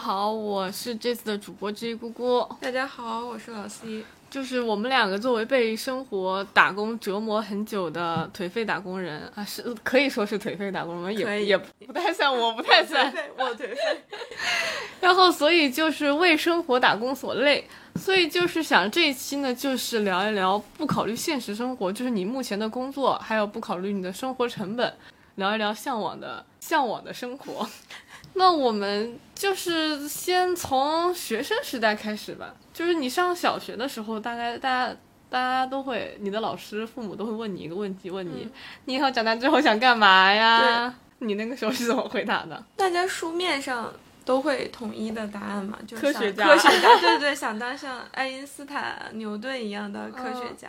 [0.00, 2.42] 好，我是这次的主播之一姑姑。
[2.58, 4.02] 大家好，我是老 C。
[4.30, 13.76] 就是我们两个作为被生活打工折磨很久的颓废打工人啊，是可以说是颓废打工人，也也不太算，我不太算，我颓废。
[15.02, 24.94] 然后，所以就是为生活打工所累，所以就是想这一期呢，就是聊一聊不考虑现实生活，就是你目前的工作，还有不考虑你的生活成本，
[25.34, 27.68] 聊一聊向往的向往的生活。
[28.34, 32.54] 那我们就是先从学生时代开始吧。
[32.72, 34.96] 就是你上小学的时候，大概大家
[35.28, 38.48] 大家都会，你的老师、父母都会问你一个问题，问你
[38.86, 40.94] 你以后长大之后想干嘛呀？
[41.18, 42.64] 你那个时候是怎么回答的？
[42.76, 43.92] 大家书面上
[44.24, 50.68] 都会统一的答案嘛，就是科学家，科学家，对对，想当像爱因斯坦、牛顿一样的科学家。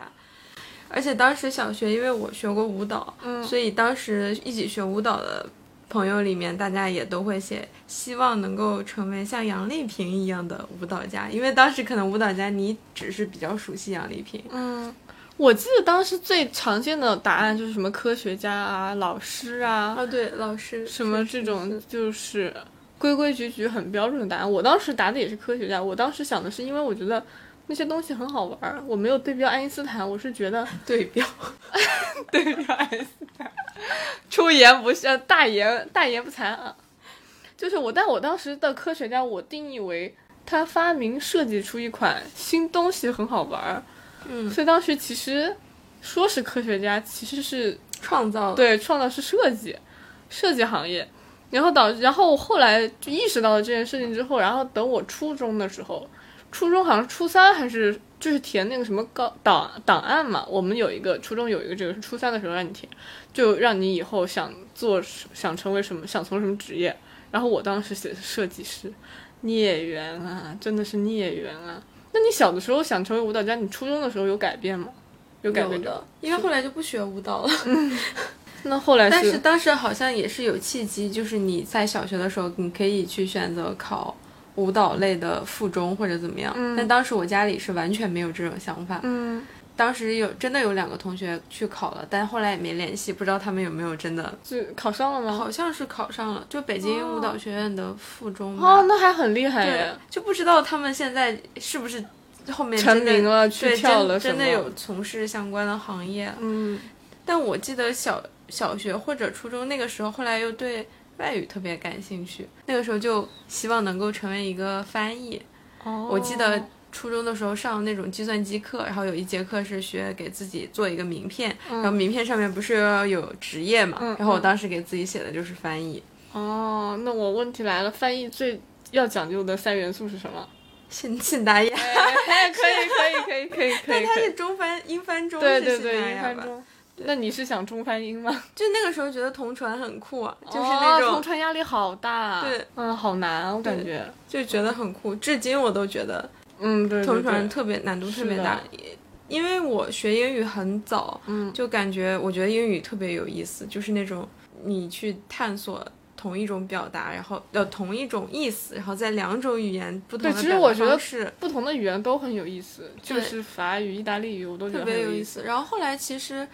[0.89, 5.47] 而且当时小学，因为我学过舞蹈，所以当时一起学舞蹈的。
[5.91, 14.41] 朋友里面，大家也都会写，希望能够成为像杨丽萍一样的舞蹈家，因为当时可能舞蹈家你只是比较熟悉杨丽萍。
[14.49, 14.95] 嗯，
[15.35, 19.93] 我记得当时最常见的答案就是什么科学家啊、老师啊。
[19.97, 20.87] 啊，对，老师。
[20.87, 22.53] 什么这种就是
[22.97, 24.49] 规规矩矩、很标准的答案。
[24.49, 25.83] 我当时答的也是科学家。
[25.83, 27.21] 我当时想的是，因为我觉得。
[27.67, 31.25] 那些东西很好玩，我没有对标爱因斯坦，我是觉得 对标，
[32.31, 33.51] 对标爱因斯坦，
[34.29, 36.75] 出言不逊，大言大言不惭啊！
[37.57, 43.83] 就是我，但我当时的科学家，我定义为他发明设计出一款新东西很好玩，
[44.27, 45.55] 嗯，所以当时其实
[46.01, 49.77] 说是科学家，其实是创造，对，创造是设计，
[50.29, 51.07] 设计行业，
[51.49, 56.07] 然后导，然后后来就意识到了这件事情之后，然后等我初中的时候。
[56.53, 62.89] 初中好像初三还是就是填那个什么高档档案嘛，我们有一个初中有一个这个是初三的时候让你填，
[63.33, 65.01] 就让你以后想做
[65.33, 66.95] 想成为什么想从什么职业，
[67.31, 68.93] 然后我当时写的是设计师，
[69.41, 71.81] 孽缘啊，真的是孽缘啊。
[72.13, 74.89] 那你小的时候想成为舞蹈家，你初中的时候有改变吗？
[75.41, 77.51] 有改变的，因为后来就不学舞蹈了。
[78.63, 84.15] 那后来但是当时好像也是有契机，就是你在小学的时候，你可以去选择考。
[84.55, 88.99] 舞蹈类的附中或者怎么样，但当时我家里是完全没有这种想法。
[89.03, 89.41] 嗯，
[89.77, 95.37] 当时有真的有两个同学去考了，但后来也没联系，不知道他们有没有真的就考上了吗？
[95.37, 98.59] 好像是考上了，就北京舞蹈学院的附中。
[98.59, 99.93] 哦，那还很厉害耶！
[100.09, 102.03] 就不知道他们现在是不是
[102.51, 106.31] 后面成名了，去跳了真的有从事相关的行业。
[106.39, 106.77] 嗯，
[107.25, 110.85] 但我记得小小学或者初中那个时候，后来又对。
[111.21, 115.41] 外语特别感兴趣，那个时候就希望能够成为一个翻译。
[115.83, 116.61] 哦，我记得
[116.91, 126.03] 初中的时候上那种计算机课，然后有一节课是学给自己做一个名片，然后名片上面不是要有职业嘛，然后我当时给自己写的就是翻译。
[126.33, 128.59] 哦，那我问题来了，翻译最
[128.91, 130.47] 要讲究的三元素是什么？
[130.89, 131.73] 信信达雅。
[131.73, 134.03] 可以可以可以可以可以。
[134.03, 136.61] 那 它是中翻英翻中，对对对，英翻中。
[136.97, 138.31] 那你是想中翻英吗？
[138.55, 146.29] 就那个时候觉得同传很酷啊，就是那种同传压力好大，对，嗯，好难，我感觉就觉得很酷，至今我都觉得，
[146.59, 148.59] 嗯，对，同传特别难度特别大，
[149.27, 154.27] 因为我学英语很早，嗯，就感觉我觉得英语特别有意思，就是那种
[154.63, 155.83] 你去探索
[156.15, 165.41] 同一种表达，然后呃同一种意思，然后在两种语言不同的其实我觉得是不同的语言都很有意思，就是法语、意大利语我都觉得特别有意思。
[165.43, 166.47] 然后后来其实。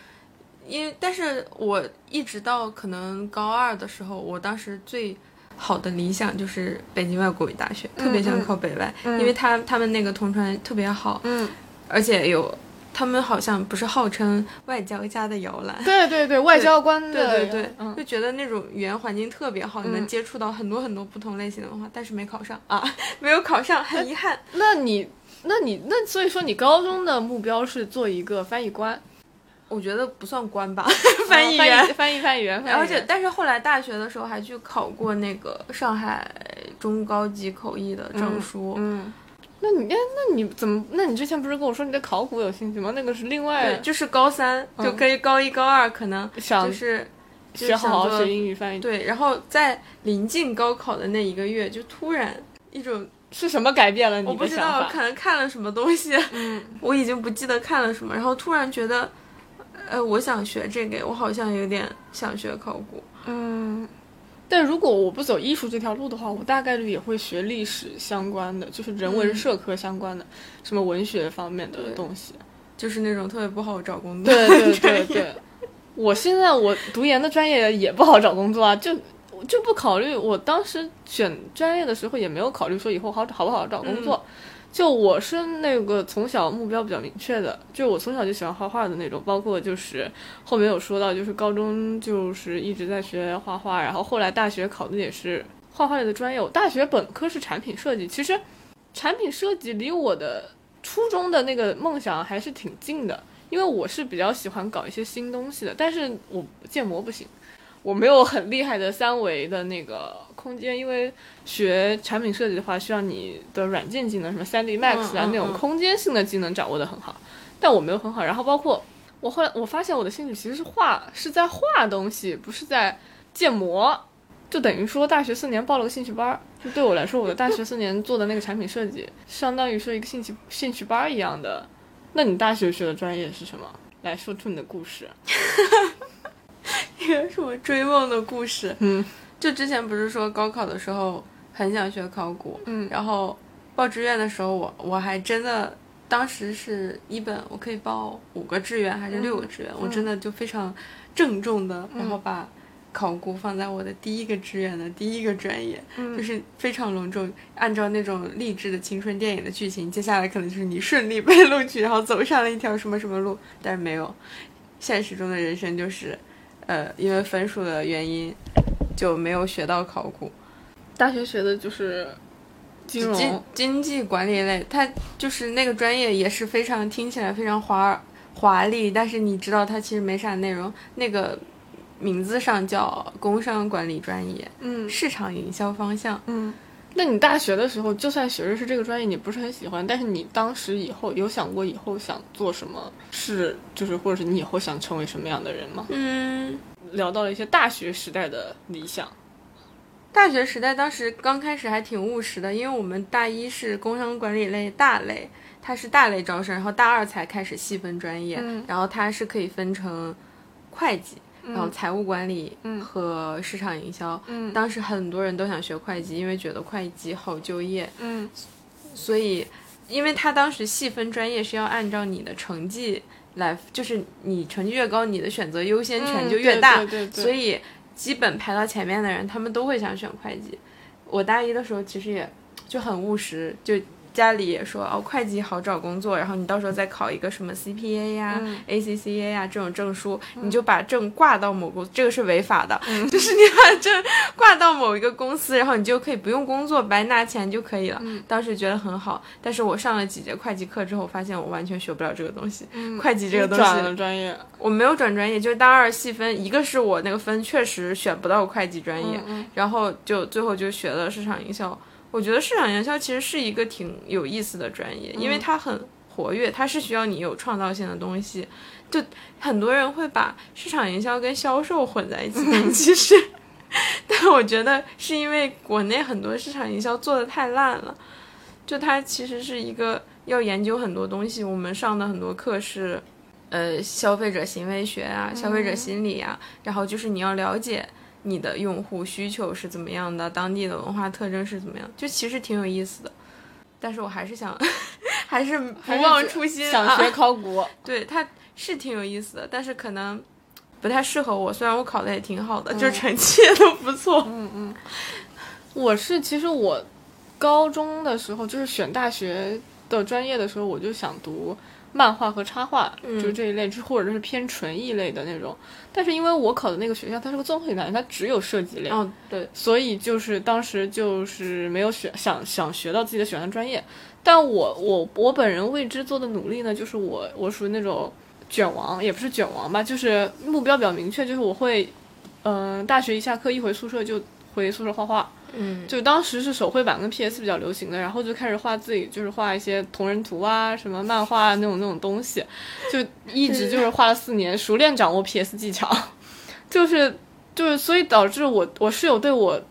[0.67, 5.15] 因为，但是我一直到可能高二的时候，我当时最
[5.55, 11.49] 好的理想就是北京外国语大学，特别想考北外，因为他他们那个同传特别好，嗯，
[11.87, 12.55] 而且有
[12.93, 22.83] 他们好像不是号称外交家的摇篮，对对对，外交官的，对对对，就觉得那种语言环境特别好，你能接触到很多很多不同类型的文化，但是没考上啊，
[23.19, 24.39] 没有考上，很遗憾。
[24.53, 25.07] 那你，
[25.43, 29.01] 那你，那所以说你高中的目标是做一个翻译官。
[29.69, 30.87] 我觉得不算官吧，
[31.27, 36.25] 翻译员，翻译翻译员，而且但是后来大学的时候还去考过那个上海
[36.79, 38.75] 中高级口译的证书。
[38.77, 39.11] 嗯，
[39.59, 40.85] 那你那那你怎么？
[40.91, 42.91] 那你之前不是跟我说你对考古有兴趣吗？
[42.95, 47.05] 那个是另外，就是高三就可以高一高二可能就是
[47.53, 48.79] 学好好学英语翻译。
[48.79, 52.33] 对，然后在临近高考的那一个月，就突然
[52.71, 56.17] 一种是什么改变了你的我不知道，可能看了什么东西。
[56.31, 59.11] 嗯，我已经不记得看了什么，然后突然觉得。
[59.89, 63.03] 呃，我想学这个，我好像有点想学考古。
[63.25, 63.87] 嗯，
[64.49, 70.25] 但如果我不走艺术这条路的话，我大概率也会学历史相关的，就是人文社科相关的，
[70.63, 72.33] 什么文学方面的东西，
[72.77, 74.33] 就是那种特别不好找工作。
[74.33, 75.35] 对对对对，
[75.95, 78.95] 我现在我读研的专业也不好找工作啊，就
[79.47, 80.15] 就不考虑。
[80.15, 84.23] 我当时选专业的时候也没有考虑说以后好好不好找工作。
[84.71, 90.09] 就我是那个从小目标比较明确的，就我从小就喜欢画画的那种，包括就是
[90.43, 95.43] 后面有说到，就是高中就是一直在学画画，然后后来大学考的也是
[95.73, 96.39] 画画类的专业。
[96.39, 98.39] 我大学本科是产品设计，其实
[98.93, 100.51] 产品设计离我的
[100.83, 107.25] 初中的那个梦想还是挺近的，因为我是比较喜欢搞一些新东西的，但是我建模不行。
[107.87, 111.09] 我没有很厉害的三维的那个空间，因为
[111.45, 117.15] 学产品设计的话，需要你的软件技能，什么三 D Max 啊那种空间性的技能掌握的很好，
[117.61, 118.25] 但我没有很好。
[118.25, 118.83] 然后包括
[119.21, 122.99] 我后来我发现我的兴趣其实是画，是在画东西，不是在
[123.33, 123.97] 建模，
[124.49, 131.65] 就等于说大学四年报了个兴趣班，就对我来说，我的大学四年做的那个产品设计，相当于说一个兴趣兴趣班一样的。
[132.11, 133.65] 那你大学学的专业是什么？
[134.01, 135.07] 来说出你的故事。
[136.99, 139.03] 一个什么追梦的故事，嗯，
[139.39, 141.23] 就之前不是说高考的时候
[141.53, 143.37] 很想学考古，嗯，然后
[143.75, 145.75] 报志愿的时候，我我还真的
[146.07, 150.73] 当时是一本我可以报五个志愿还是六个志愿，我真的就非常
[151.15, 152.47] 郑重的，然后把
[152.91, 164.13] 考古放在我的第一个志愿的第一个专业，就是非常隆重，按照那种励志的青春电影的剧情，接下来可能就是你顺利被录取，然后走上了一条什么什么路，但是没有，
[164.79, 166.17] 现实中的人生就是。
[166.67, 168.33] 呃，因为分数的原因，
[168.95, 170.31] 就没有学到考古。
[170.95, 172.07] 大学学的就是
[172.85, 174.87] 金融、经济管理类，它
[175.17, 178.03] 就是那个专业也是非常听起来非常华
[178.35, 180.71] 华丽，但是你知道它其实没啥内容。
[180.95, 181.37] 那个
[181.99, 186.53] 名字上叫工商管理专业，嗯，市场营销方向，嗯。
[186.97, 195.85] 那你大学的时候，就算学的是这个专业，你不是很喜欢，但是你当时以后有想过以后想做什么事，就是或者是你以后想成为什么样的人吗？
[195.89, 196.57] 嗯，
[196.93, 199.07] 聊到了一些大学时代的理想。
[200.11, 205.29] 大学时代当时刚开始还挺务实的，因为我们大一是工商管理类大类，
[205.61, 210.15] 它是大类招生，然后大二才开始细分专业，然后它是可以分成
[210.71, 211.17] 会计。
[211.47, 214.21] 然后财务管理和市场营销，
[214.53, 217.89] 当时很多人都想学会计，因为觉得会计好就业。
[217.99, 218.29] 嗯，
[218.93, 219.45] 所以，
[219.87, 223.01] 因为他当时细分专业是要按照你的成绩
[223.35, 226.77] 来，就是你成绩越高，你的选择优先权就越大。
[226.77, 227.23] 对对对。
[227.23, 227.59] 所以，
[227.95, 230.57] 基本排到前面的人，他们都会想选会计。
[231.05, 232.29] 我大一的时候其实也
[232.67, 233.75] 就很务实，就。
[234.17, 242.81] 家里也说哦，会计好找工作，然后你到时候再考一个什么 CPA 呀、ACCA 呀这种证书，你就把证挂到某个，这个是违法的，
[243.11, 244.03] 就是你把证
[244.35, 248.01] 挂到某一个公司，然后你就可以不用工作，白拿钱就可以了。
[248.27, 252.65] 当时觉得很好，但是我上了几节会计课之后，发现我完全学不了这个东西。
[252.99, 259.21] 会计这个东西，转了专业，我没有转专业，就是大二细分，一个是我那个分确实选不到会计专业，
[259.53, 261.77] 然后就最后就学了市场营销。
[262.17, 268.47] 我觉得市场营销其实是一个挺有意思的专业，因为它很活跃，它是需要你有创造性的东西。
[268.89, 268.99] 就
[269.39, 272.41] 很多人会把市场营销跟销售混在一起，
[272.73, 273.13] 其实，
[274.07, 277.95] 但我觉得是因为国内很多市场营销做的太烂了。
[278.65, 281.43] 就它其实是一个要研究很多东西。
[281.43, 282.99] 我们上的很多课是，
[283.51, 287.87] 呃，消费者行为学啊，消费者心理啊，然后就是你要了解。
[288.27, 290.29] 你的用户需求是怎么样的？
[290.29, 291.89] 当地的文化特征是怎么样？
[291.95, 293.11] 就其实挺有意思的，
[293.79, 294.57] 但是我还是想，
[295.27, 297.63] 还是不忘初心，想学考古。
[297.83, 300.21] 对，它是挺有意思的，但是可能
[300.81, 301.53] 不太适合我。
[301.53, 304.23] 虽然我考的也挺好的，就成绩也都不错。
[304.27, 304.75] 嗯嗯，
[305.73, 306.83] 我是其实我
[307.37, 311.57] 高中的时候就是选大学的专业的时候，我就想读。
[311.97, 315.57] 漫画和插画，就这一类，就或者是偏纯艺类的那种。
[315.91, 318.89] 但是因为我考的那个学校，它是个综合性大学，它只有设计类。
[318.89, 319.49] 哦，对。
[319.51, 323.83] 所以就是当时就是没有选，想想学到自己的喜欢的专业。
[324.21, 328.13] 但我我我本人为之做的努力呢，就是我我属于那种
[328.47, 331.89] 卷王，也不是卷王吧，就是目标比较明确，就是我会，
[332.43, 334.21] 嗯，大学一下课一回宿舍就
[334.53, 335.31] 回宿舍画画。
[335.53, 342.43] 嗯，就当时是手绘版跟 PS 比较流行的，然后就开始画自己，就是画一些同人图啊，什么漫画那种那种东西，
[342.91, 342.99] 就
[343.33, 345.89] 一直就是画了四年，熟练掌握 PS 技巧，
[346.69, 347.17] 就是
[347.55, 349.61] 就是，所以导致我我室友对我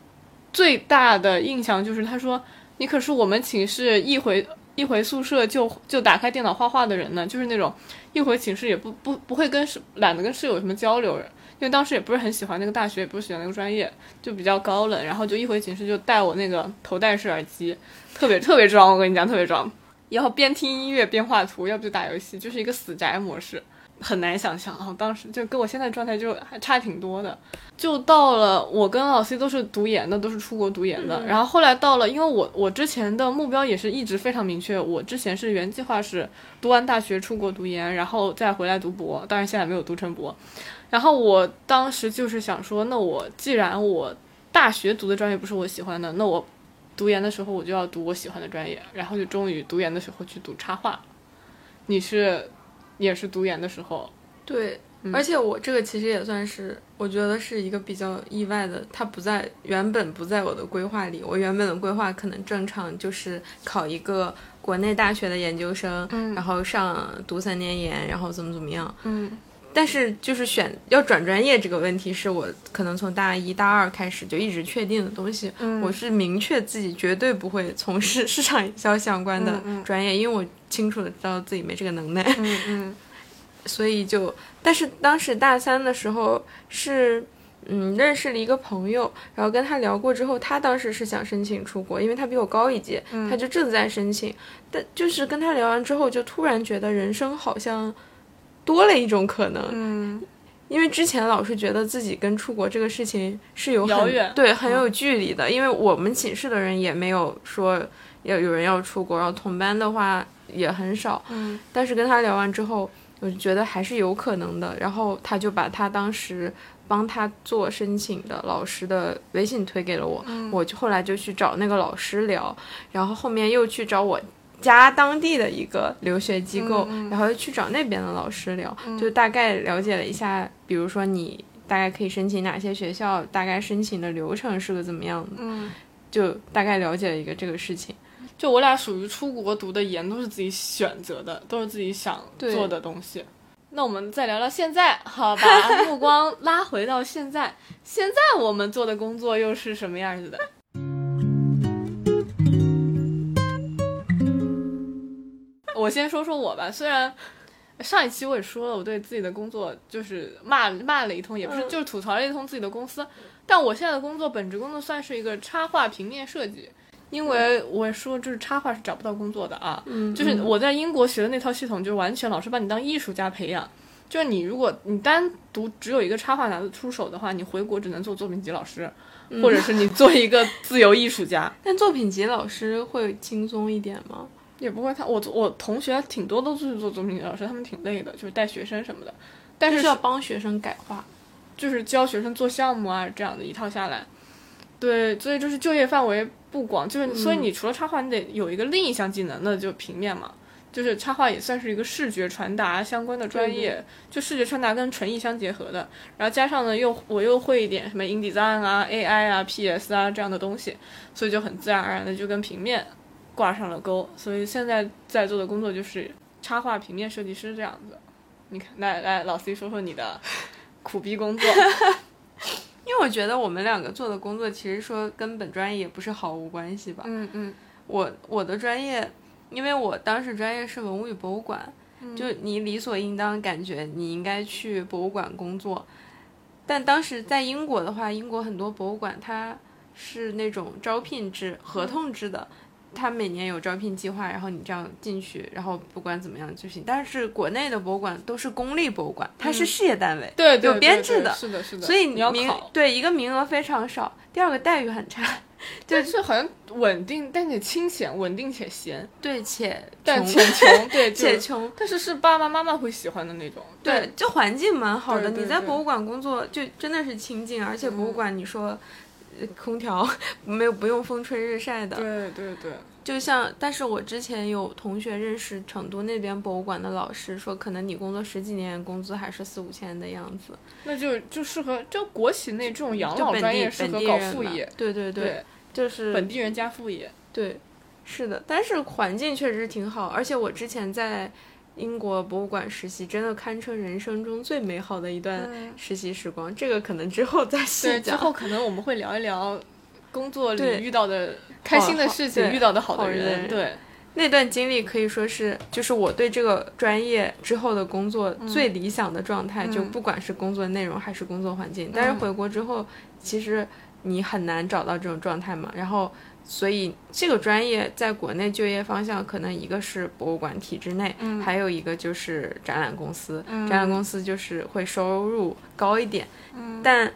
[0.52, 2.42] 最大的印象就是他说
[2.78, 7.72] 你可是我们寝室一回一回宿舍就就打开电脑画画的人呢，就是那种
[8.12, 11.26] 一回寝室也不不不会跟室懒得跟室友什么交流人。
[11.58, 17.76] 因为当时也不是很喜欢那个大学，也不是喜欢那个专业，就比较高冷，然后就一回寝室就带我那个头戴式耳机，
[18.14, 19.70] 特别特别装，我跟你讲特别装，
[20.10, 23.62] 然后边听音乐边画图，要不就打游戏，就是一个死宅模式。
[23.98, 27.38] 很难想象啊，当时就跟我现在状态就还差挺多的。
[27.78, 31.24] 就到了我跟老 C 都是读研的，都是出国读研的。
[31.24, 36.28] 然后后来到了，因为我我之前的目标也是一直非常明确，我之前是原计划是
[36.60, 39.24] 读完大学出国读研，然后再回来读博。
[39.26, 40.36] 当然现在没有读成博。
[40.90, 44.14] 然后我当时就是想说，那我既然我
[44.52, 46.44] 大学读的专业不是我喜欢的，那我
[46.96, 48.80] 读研的时候我就要读我喜欢的专业。
[48.92, 51.00] 然后就终于读研的时候去读插画。
[51.86, 52.48] 你是
[52.98, 54.10] 也是读研的时候？
[54.44, 54.80] 对。
[55.12, 61.22] 而且我这个其实也算是，我觉得是一个比较意外的，它不在原本不在我的规划里。
[61.22, 68.92] 我原本的规划可能正常就是考一个国内大学的研究生，然后上读三年研，然后怎么怎么样。
[69.04, 69.30] 嗯。
[69.76, 75.52] 但是就是选要转专业这个问题，是我可能从大一大二开始就一直确定的东西。
[75.58, 75.82] 嗯。
[75.82, 82.22] 我是明确自己绝对不会从事 市场营销相关的专业，因为我清楚的知道自己没这个能耐。
[82.38, 82.96] 嗯嗯。
[83.66, 87.22] 所以就，但是当时大三的时候是，
[87.66, 94.34] 嗯，认识了一个朋友，然后跟他聊过之后，他当时是想申请出国，因为他比我高一届，他就正在申请。
[94.70, 97.94] 但就是跟他聊完之后，就突然觉得人生好像
[98.66, 99.64] 多了一种可能。
[99.72, 100.22] 嗯，
[100.68, 105.50] 因为之前老是觉得自己跟出国这个事情是有遥远，对，很有距离的。
[105.50, 107.82] 因为我们寝室的人也没有说
[108.24, 111.24] 要有人要出国，然后同班的话也很少。
[111.30, 112.90] 嗯，但是跟他聊完之后。
[113.18, 116.52] 我就觉得还是有可能的，然后他就把他当时
[116.86, 122.54] 帮他做申请的老师的微信推给了我，我就后来就去找那个老师聊，
[122.92, 124.20] 然后后面又去找我
[124.60, 135.42] 家当地的一个留学机构，然后又去找那边的老师聊，就大概了解了一下，比如说你大概可以申请哪些学校，大概申请的流程是个怎么样的，
[136.10, 137.94] 就大概了解了一个这个事情。
[138.38, 143.24] 就我俩属于出国读的研，都是自己选择的，都是自己想做的东西。
[143.70, 147.54] 那我们再聊聊现在，好， 把目光拉回到现在。
[147.82, 150.38] 现在我们做的工作又是什么样子的？
[155.86, 156.70] 我先说说我吧。
[156.70, 157.12] 虽然
[157.80, 163.06] 上一期我也说了，我对自己的工作就是骂骂了一通，也不是，就是吐槽了一通自己的公司。
[163.46, 166.68] 但我现在的工作本职工作算是一个插画平面设计。
[167.10, 169.80] 因为我说就是插画是找不到工作的啊，
[170.12, 173.70] 就是我在英国学的那套系统，就完全老师把你当艺术家培养。
[174.08, 178.90] 就是你如果你单独只有一个插画拿得出手的话，你回国只能做作品集老师，
[179.40, 181.52] 或者是你做一个自由艺术家。
[181.62, 184.26] 但作品集老师会轻松一点吗？
[184.58, 189.12] 也不会，他我我同学挺多都是做作品集老师，他们挺累的，就是带学生什么的。
[189.58, 191.04] 但是要帮学生改画，
[191.56, 194.04] 就是教学生做项目啊，这样的一套下来。
[194.78, 200.32] 对，所以就是就业范围不广，就是所以你除了插画，你得有一个另一项技能，那就平面嘛。
[200.72, 205.88] 就是插画也算是一个视觉传达相关的专业，就视觉传达跟纯艺相结合的。
[206.18, 210.76] 然后加上呢，又我又会一点什么 InDesign 啊、AI 啊、PS 啊这样的东西，
[211.14, 212.86] 所以就很自然而然的就跟平面
[213.36, 214.08] 挂上了钩。
[214.16, 216.10] 所以现在在做的工作就是
[216.42, 217.96] 插画平面设计师这样子。
[218.48, 220.20] 你看，来来，老 C 说说你的
[220.82, 221.48] 苦逼工作。
[222.86, 227.02] 因为我觉得我们两个做的工作，其实说跟本专业也不是毫无关系吧。
[227.06, 227.54] 嗯嗯。
[227.88, 229.10] 我我的专业，
[229.50, 231.72] 因为我当时专业是文物与博物馆，
[232.14, 235.84] 就你理所应当感觉你应该去博物馆工作。
[236.64, 239.56] 但当时在英国的话，英国很多博物馆它
[239.94, 242.46] 是那种招聘制、合同制的。
[242.96, 246.82] 他每年有招聘计划，然后你这样进去，然后不管怎么样就行。
[246.86, 251.82] 但是国内的博物馆都是公立博物馆，它是事业单位，对，有编制的，是的，是的。
[251.82, 255.22] 所以你要名对一个名额非常少，第二个待遇很差，
[255.86, 265.30] 就是好像稳定，但且清闲，稳定且闲，对，且但且穷， 对，且穷，但是是爸爸妈妈会喜欢的那种，对，就环境蛮好的。
[265.30, 268.78] 你在博物馆工作就真的是清静，而且博物馆你说
[269.58, 270.08] 空调
[270.44, 272.72] 没有不用风吹日晒的，对对对。
[273.04, 280.58] 就像，但是我之前有同学认识成都那边博物馆的老师，说可能你工作十几年，工资还是四五千的样子。
[280.82, 284.68] 那就就适合就国企那这种养老专业适合搞副业。
[284.76, 287.08] 对对对，就是本地人加副业。
[287.32, 287.60] 对，
[288.04, 291.30] 是的，但是环境确实挺好，而且我之前在
[291.76, 296.54] 英国博物馆实习，真的堪称人生中最美好的一段实习时光。
[296.54, 298.16] 这个可能之后再细讲。
[298.16, 299.60] 之后可能我们会聊一聊
[300.10, 301.34] 工作里遇到的。
[301.64, 303.72] 开心的事情，遇到的好的人，对
[304.14, 311.90] 那段经历可以说是，就是我对这个专业之后的工作最理想的状态，就不管是工作内容还是工作环境。
[311.92, 312.86] 但是回国之后，
[313.20, 313.66] 其实
[314.02, 315.68] 你很难找到这种状态嘛。
[315.74, 316.12] 然后
[316.46, 323.44] 所以这个专业在国内就业方向可能一个是博物馆体制内，嗯还有一个就是展览公司。
[323.48, 327.12] 嗯展览公司就是会收入高一点，嗯但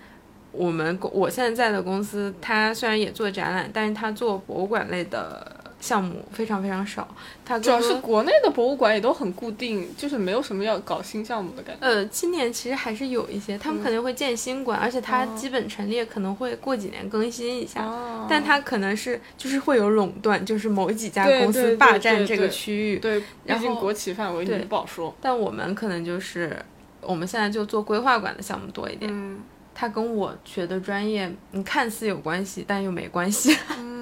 [0.51, 7.09] 我们我现在在的公司，它虽然也做展览，但是它做博物馆类的项目非常非常少。
[7.45, 11.87] 它主要是国内的博物馆也都很固定，就是没有什么要搞新项目的感觉。
[11.87, 17.85] 呃，今年其实还是有一些，他们嗯可能会建新馆，而且它哦基本陈列可能会过几年更新一下。
[17.85, 22.99] 哦但它可能是就是会有垄断，就是某几家公司霸占这个区域。
[22.99, 25.13] 对，毕竟然后国企范围你对不好说。
[25.21, 26.57] 但我们可能就是
[27.01, 29.41] 我们现在就做规划馆的项目多一点，嗯
[29.75, 33.57] 它跟我学的专业你看似有关系，但又没关系。
[33.79, 34.00] 嗯，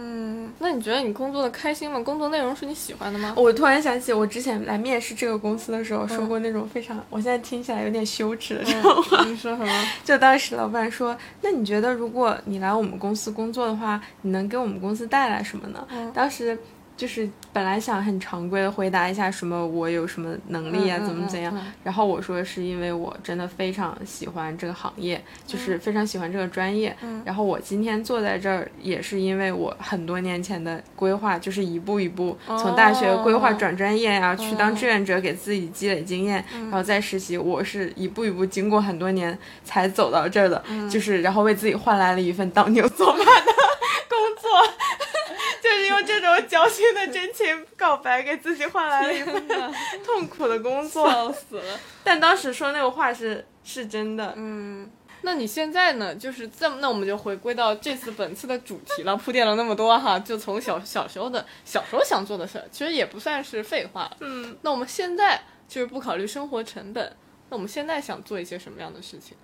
[0.60, 2.00] 那你觉得你工作的开心吗？
[2.00, 3.32] 工作内容是你喜欢的吗？
[3.36, 9.24] 我突然想起，我之前来面试这个公司的时候说嗯过那种非常，我现在听起来有点羞耻的这种话。
[9.24, 9.84] 你说什么？
[10.04, 16.58] 就当时老板说：“那你觉得如果你来我们公司工作的话，你能给我们公司带来什么呢？”嗯当时
[16.98, 21.54] 就是本来想很常规的回答一下什么我有什么能力啊，怎么怎样。
[21.54, 26.94] 嗯嗯然后我说是因为我真的非常喜欢这个行业，就是非常喜欢这个专业。
[27.02, 37.38] 嗯然后我今天坐在这儿，也是因为我很多年前的规划，就是一步一步从大学规划转专业呀、去当志愿者，给自己积累经验，然后再实习。
[37.38, 43.52] 我是一步一步经过很多年才走到这儿的，就是然后为自己换来了一份当牛做马的
[44.08, 44.50] 工作。
[45.68, 49.46] 就是用这种矫情的真情告白，给自己换来了一份
[50.04, 51.08] 痛苦的工作。
[51.08, 51.78] 笑死了。
[52.02, 54.90] 但当时说那个话是是真的，嗯，
[55.22, 56.14] 那你现在呢？
[56.14, 59.14] 就是这么，那我们就回归到这次本次的主题了。
[59.16, 64.10] 铺垫了那么多哈，就从小小时候的小时候想做的事儿，其实也不算是废话。
[64.20, 67.14] 嗯，那我们现在就是不考虑生活成本，
[67.50, 69.36] 那我们现在想做一些什么样的事情？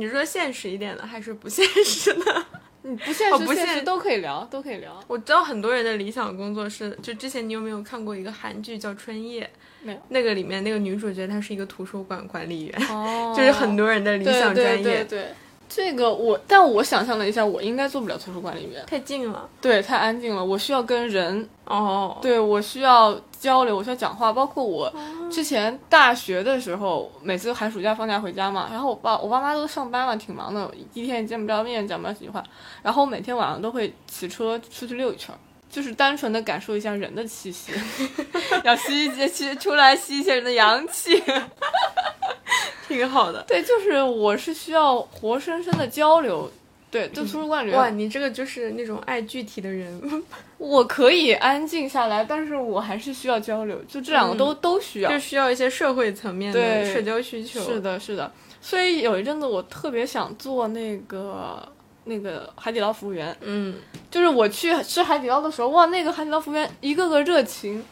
[0.00, 2.44] 你说现实一点的还是不现实的？
[2.82, 4.98] 你 不现实、哦不现现实都可以聊，都可以聊。
[5.06, 9.44] 我知道很多人的理想工作是，就之前你有没有看过一个韩剧叫《春夜》？
[9.82, 9.98] 没有。
[10.08, 14.82] 那个里面那个女主角她是一个图书馆管理员， 哦就是很多人的理想专对业。
[14.82, 15.26] 对对对，
[15.72, 19.48] 这个我，但我想象了一下，我应该做不了图书管理员，太近了。
[19.60, 24.92] 对，太安静了，我需要跟人，哦，对我需要交流，我需要讲话，包括我
[25.30, 32.42] 之前大学的时候，每次寒暑假放假回家嘛，然后我爸我爸妈都上班了，挺忙的，一天也见不着面，讲不了几句话，
[32.82, 35.38] 然后我每天晚上都会骑车出去溜一圈儿。
[35.70, 37.72] 就是单纯的感受一下人的气息，
[38.64, 41.22] 要吸一些吸出来吸一些人的阳气。
[42.88, 43.42] 挺好的。
[43.46, 46.50] 对，就是我是需要活生生的交流。
[46.90, 50.24] 对，就图书馆里，哇，你这个就是那种爱具体的人。
[50.58, 55.16] 我可以安静下来，但是我还是需要交流，就这两个都、都需要就。
[55.20, 57.60] 需要一些社会层面的社交需求。
[57.62, 58.32] 是的，是的。
[58.60, 61.66] 所以有一阵子我特别想做那个
[62.10, 63.76] 那个海底捞服务员，嗯，
[64.10, 67.82] 就是我去吃海底捞的时候，哇，那个海底捞服务员一个个热情，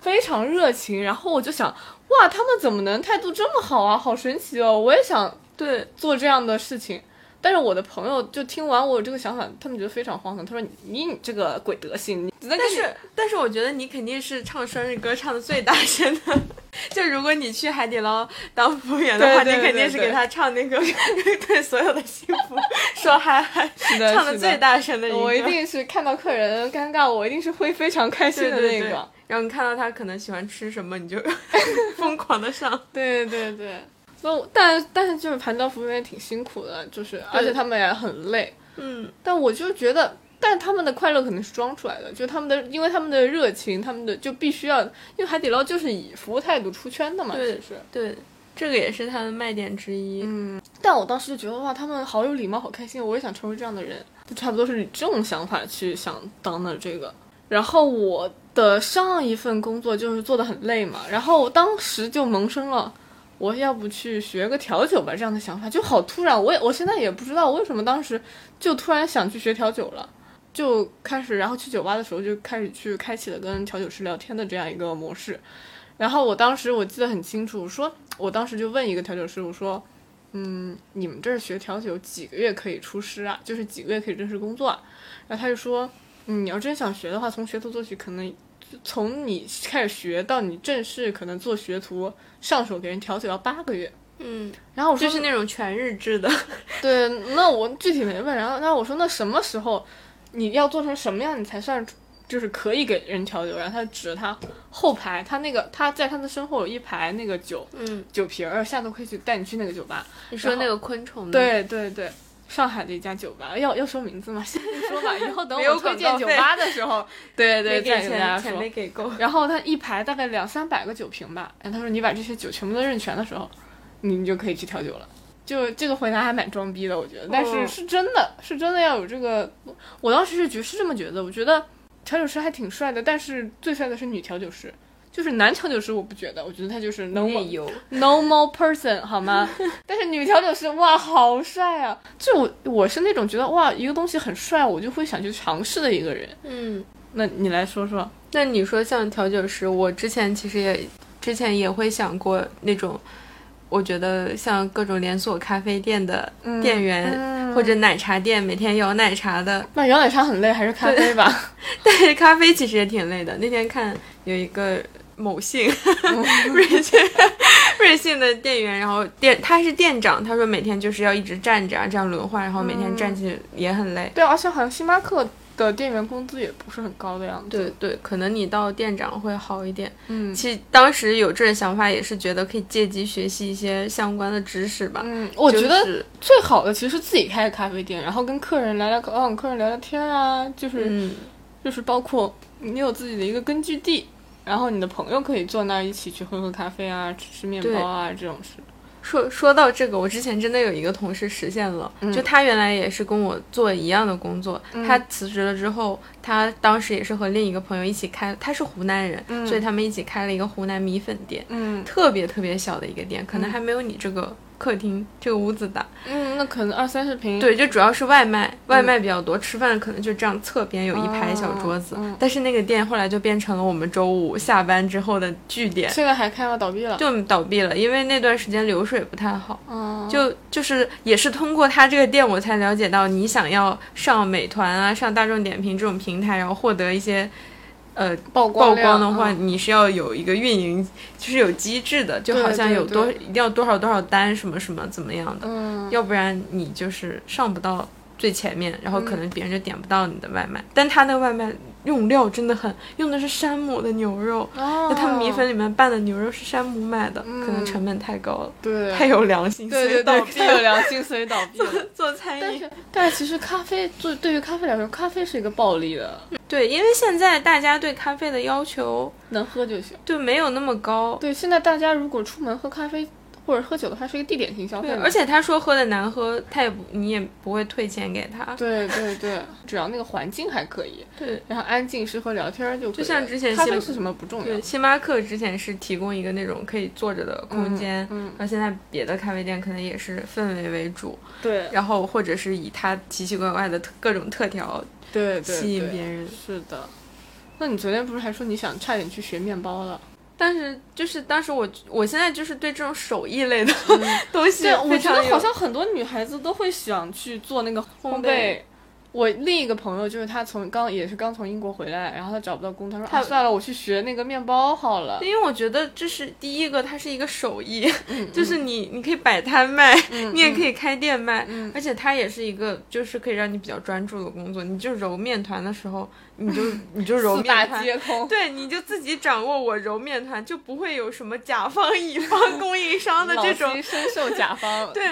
[0.00, 1.68] 非常热情，然后我就想，
[2.08, 4.76] 哇，他们怎么能态度这么好啊，好神奇哦！
[4.76, 7.00] 我也想对，做这样的事情。
[7.42, 10.44] 但是我的朋友就听完我这个想法，他们觉得非常荒唐。
[10.44, 16.38] 他说：“你你这个鬼德行，你但但是但是我觉得你肯定是唱生日歌唱的最大声的。
[16.90, 20.78] 就如果你去海底捞当服务员的话，对对你肯定是给他唱那个
[21.48, 22.56] 对所有的幸福
[22.94, 25.18] 说嗨嗨，的唱的最大声的一个。
[25.18, 29.08] 我一定是看到客人尴尬，我一定是会非常开心的对对对那个。
[29.26, 31.16] 然后你看到他可能喜欢吃什么，你就
[31.98, 32.80] 疯狂的上。
[32.92, 33.80] 对对对，
[34.20, 38.52] 所以但但是就是盘道服务员也挺辛苦的，就是而且他们也很累。
[38.76, 47.74] 嗯，但我就觉得，但他们的快乐可能是装出来的，就他们的，因为他们的热情，他们的就必须要，因为海底捞就是以服务态度出圈的嘛，对其实。
[47.90, 48.16] 对，
[48.54, 50.22] 这个也是他的卖点之一。
[50.22, 57.12] 嗯，但我当时就觉得哇，他们好有礼貌，好开心，我也想成为这样的人，就差不多是以这种想法去想当的这个。
[57.48, 62.92] 然后我的上一份工作就是做的很累嘛，然后我当时就萌生了。
[63.40, 66.44] 我要不去学个调酒吧，这样的想法就好突然。
[66.44, 68.20] 我也我现在也不知道为什么当时
[68.58, 70.06] 就突然想去学调酒了，
[70.52, 75.40] 就开始，然后去酒吧的时候就开始去开启了跟调酒师聊天的这样一个模式。
[75.96, 79.82] 然后我当时我记得很清楚，我说我当时就问一个调酒师，我说，
[80.32, 83.40] 嗯，你们这儿学调酒几个月可以出师啊？
[83.42, 84.82] 就是几个月可以正式工作啊？
[85.28, 85.88] 然后他就说，
[86.26, 88.34] 嗯，你要真想学的话，从学徒做起，可能
[88.84, 93.92] 从你开始学到你正式可能做学徒上手给人调酒要八个月。
[94.18, 96.30] 嗯，然后我说就是那种全日制的。
[96.82, 98.36] 对，那我具体没问。
[98.36, 99.86] 然后，然后我说那什么时候
[100.32, 101.84] 你要做成什么样，你才算
[102.28, 104.38] 就是可以给人调酒，然后他指着他
[104.70, 110.06] 后排，他那个他在他的身后有一排那个酒，嗯，酒瓶儿，下次可以去带你去那个酒吧。
[110.28, 111.30] 你说那个昆虫？
[111.30, 112.12] 对对对，
[112.50, 114.42] 上海的一家酒吧，要要说名字吗？
[114.44, 118.58] 先 不说吧， 以后等我推荐酒吧的时候，对 对，对再跟大家说。
[118.58, 119.08] 没给够。
[119.18, 123.48] 然后他一排大概两三百个酒瓶吧，然后他说你把这些酒全部都认全的时候，
[124.00, 125.08] 你你就可以去调酒了。
[125.46, 129.52] 就这个回答还蛮装逼的，我觉得，但是哦是真的，是真的要有这个。
[130.00, 131.64] 我当时是觉是这么觉得，我觉得
[132.04, 134.74] 调酒师还挺帅的，但是最帅的是女调酒师，
[135.12, 139.48] 就是男调酒师我不觉得，我觉得他就是有 normal 点油，normal person 好吗？
[139.86, 141.98] 但是女调酒师哇，好帅啊！
[142.18, 146.28] 就我我是那种觉得哇，一个东西很帅，我就会想去尝试的一个人。
[146.44, 146.84] 嗯。
[147.14, 150.80] 那你来说说，那你说像调酒师，我之前其实也
[151.20, 152.98] 之前也会想过那种，
[153.68, 161.50] 我觉得像各种连锁咖啡店的店员、嗯或者奶茶店每天摇奶茶的，那摇奶茶很累，还是咖啡吧？
[161.82, 163.36] 但是咖啡其实也挺累的。
[163.38, 163.92] 那天看
[164.22, 164.80] 有一个
[165.20, 165.70] 某信
[166.52, 166.98] 瑞幸
[167.78, 174.10] 瑞幸的店员，然后店他是店长，他说每天就是要一直站着啊，这样轮换，然后每天站起也很累。
[174.14, 177.48] 对，而且好像星巴克的店员工资也不是很高的样子。
[177.50, 179.90] 对对，可能你到店长会好一点。
[180.08, 185.02] 嗯其实当时有这种想法，也是觉得可以借机学习一些相关的知识吧。
[185.04, 191.14] 嗯，我觉得最好的其实是自己开个咖啡店，然后跟客人聊聊，让客人聊聊天啊，就是、嗯，
[191.64, 194.06] 就是包括你有自己的一个根据地，
[194.50, 198.60] 然后你的朋友可以坐那儿一起去喝喝咖啡啊，吃吃面包啊这种事。
[199.00, 202.12] 说说到这个，我之前真的有一个同事实现了，嗯。
[202.12, 209.46] 就他原来也是跟我做一样的工作，他辞职了之后，他当时也是和另一个朋友一起开，他是湖南人，嗯。
[209.46, 211.84] 所以他们一起开了一个湖南米粉店，嗯。
[211.84, 215.86] 特别特别小的一个店，可能还没有你这个客厅这个屋子大。
[216.40, 217.38] 嗯，那可能二三十平。
[217.38, 225.90] 对，就主要是外卖，外卖比较多，吃饭可能就这样侧边有一排小桌子，但是那个店后来就变成了我们周五下班之后的据点。
[225.90, 226.56] 现在还开吗？
[226.56, 226.96] 倒闭了。
[226.96, 229.60] 就倒闭了，因为那段时间流水不太好。
[229.70, 237.28] 嗯，就就是也是通过他这个店，我才了解到你想要上美团啊、上大众点评这种平台，然后获得一些
[237.94, 239.48] 呃曝光曝光的话，嗯。
[239.48, 240.86] 你是要有一个运营，
[241.18, 249.20] 就是有机制的，就好像有多一定要多少多少单什么什么怎么样的，嗯，要不然你就是上不到最前面，然后可嗯。
[249.20, 250.62] 能别人就点不到你的外卖。
[250.72, 251.52] 但他那个外卖
[251.84, 254.48] 用料真的很，用的是山姆的牛肉。
[254.56, 260.60] 哦他们米粉里面拌的牛肉是山姆买的，可能嗯成本太高了，对太有良心，所以倒闭太有。
[260.60, 261.86] 良心，所以倒闭了。
[261.94, 269.96] 做餐饮，但是，但是其实咖啡做对于咖啡来说，咖啡是一个暴利的，对，因为现在大家对咖啡的要求能喝就行。
[270.04, 271.16] 就没有那么高。
[271.20, 273.08] 对，现在大家如果出门喝咖啡
[273.50, 278.54] 或者喝酒的话，是一个地点性消费对，而且他说喝的难喝，他也不，你也不会退钱给他。
[278.54, 296.28] 对对对，只要那个环境还可以，对然后安静适合聊天就就像之前星咖啡是什么不重要对，，星巴克之前是提供一个那种可以坐着的空间，嗯然后现在别的咖啡店可能也是氛围为主，对然后或者是以它奇奇怪怪的特各种特调对对，吸引别人。
[296.28, 296.88] 是的。
[297.58, 300.00] 那你昨天不是还说你想差点去学面包了？
[300.40, 303.70] 但是就是当时我我现在就是对这种手艺类的
[304.32, 308.62] 东西对，我觉得好像很多女孩子都会想去做那个烘烘焙
[309.12, 315.18] 我另一个朋友就是他从刚也是刚从英国回来，然后他找不到工，他说他啊算了，我去学那个面包好了。
[315.22, 319.94] 因为我觉得这是第一个，它是一个手艺，嗯就是你你可以摆摊卖，
[320.32, 324.62] 你也可以开店卖，嗯而且它也是一个就是可以让你比较专注的工作。
[324.62, 326.62] 你就揉面团的时候，你就
[326.94, 327.82] 你就揉面团。
[327.82, 328.28] 皆空。
[328.28, 334.90] 对，你就自己掌握我揉面团，就不会有什么甲方乙方供应商的这种 深受甲方。
[334.94, 335.02] 对，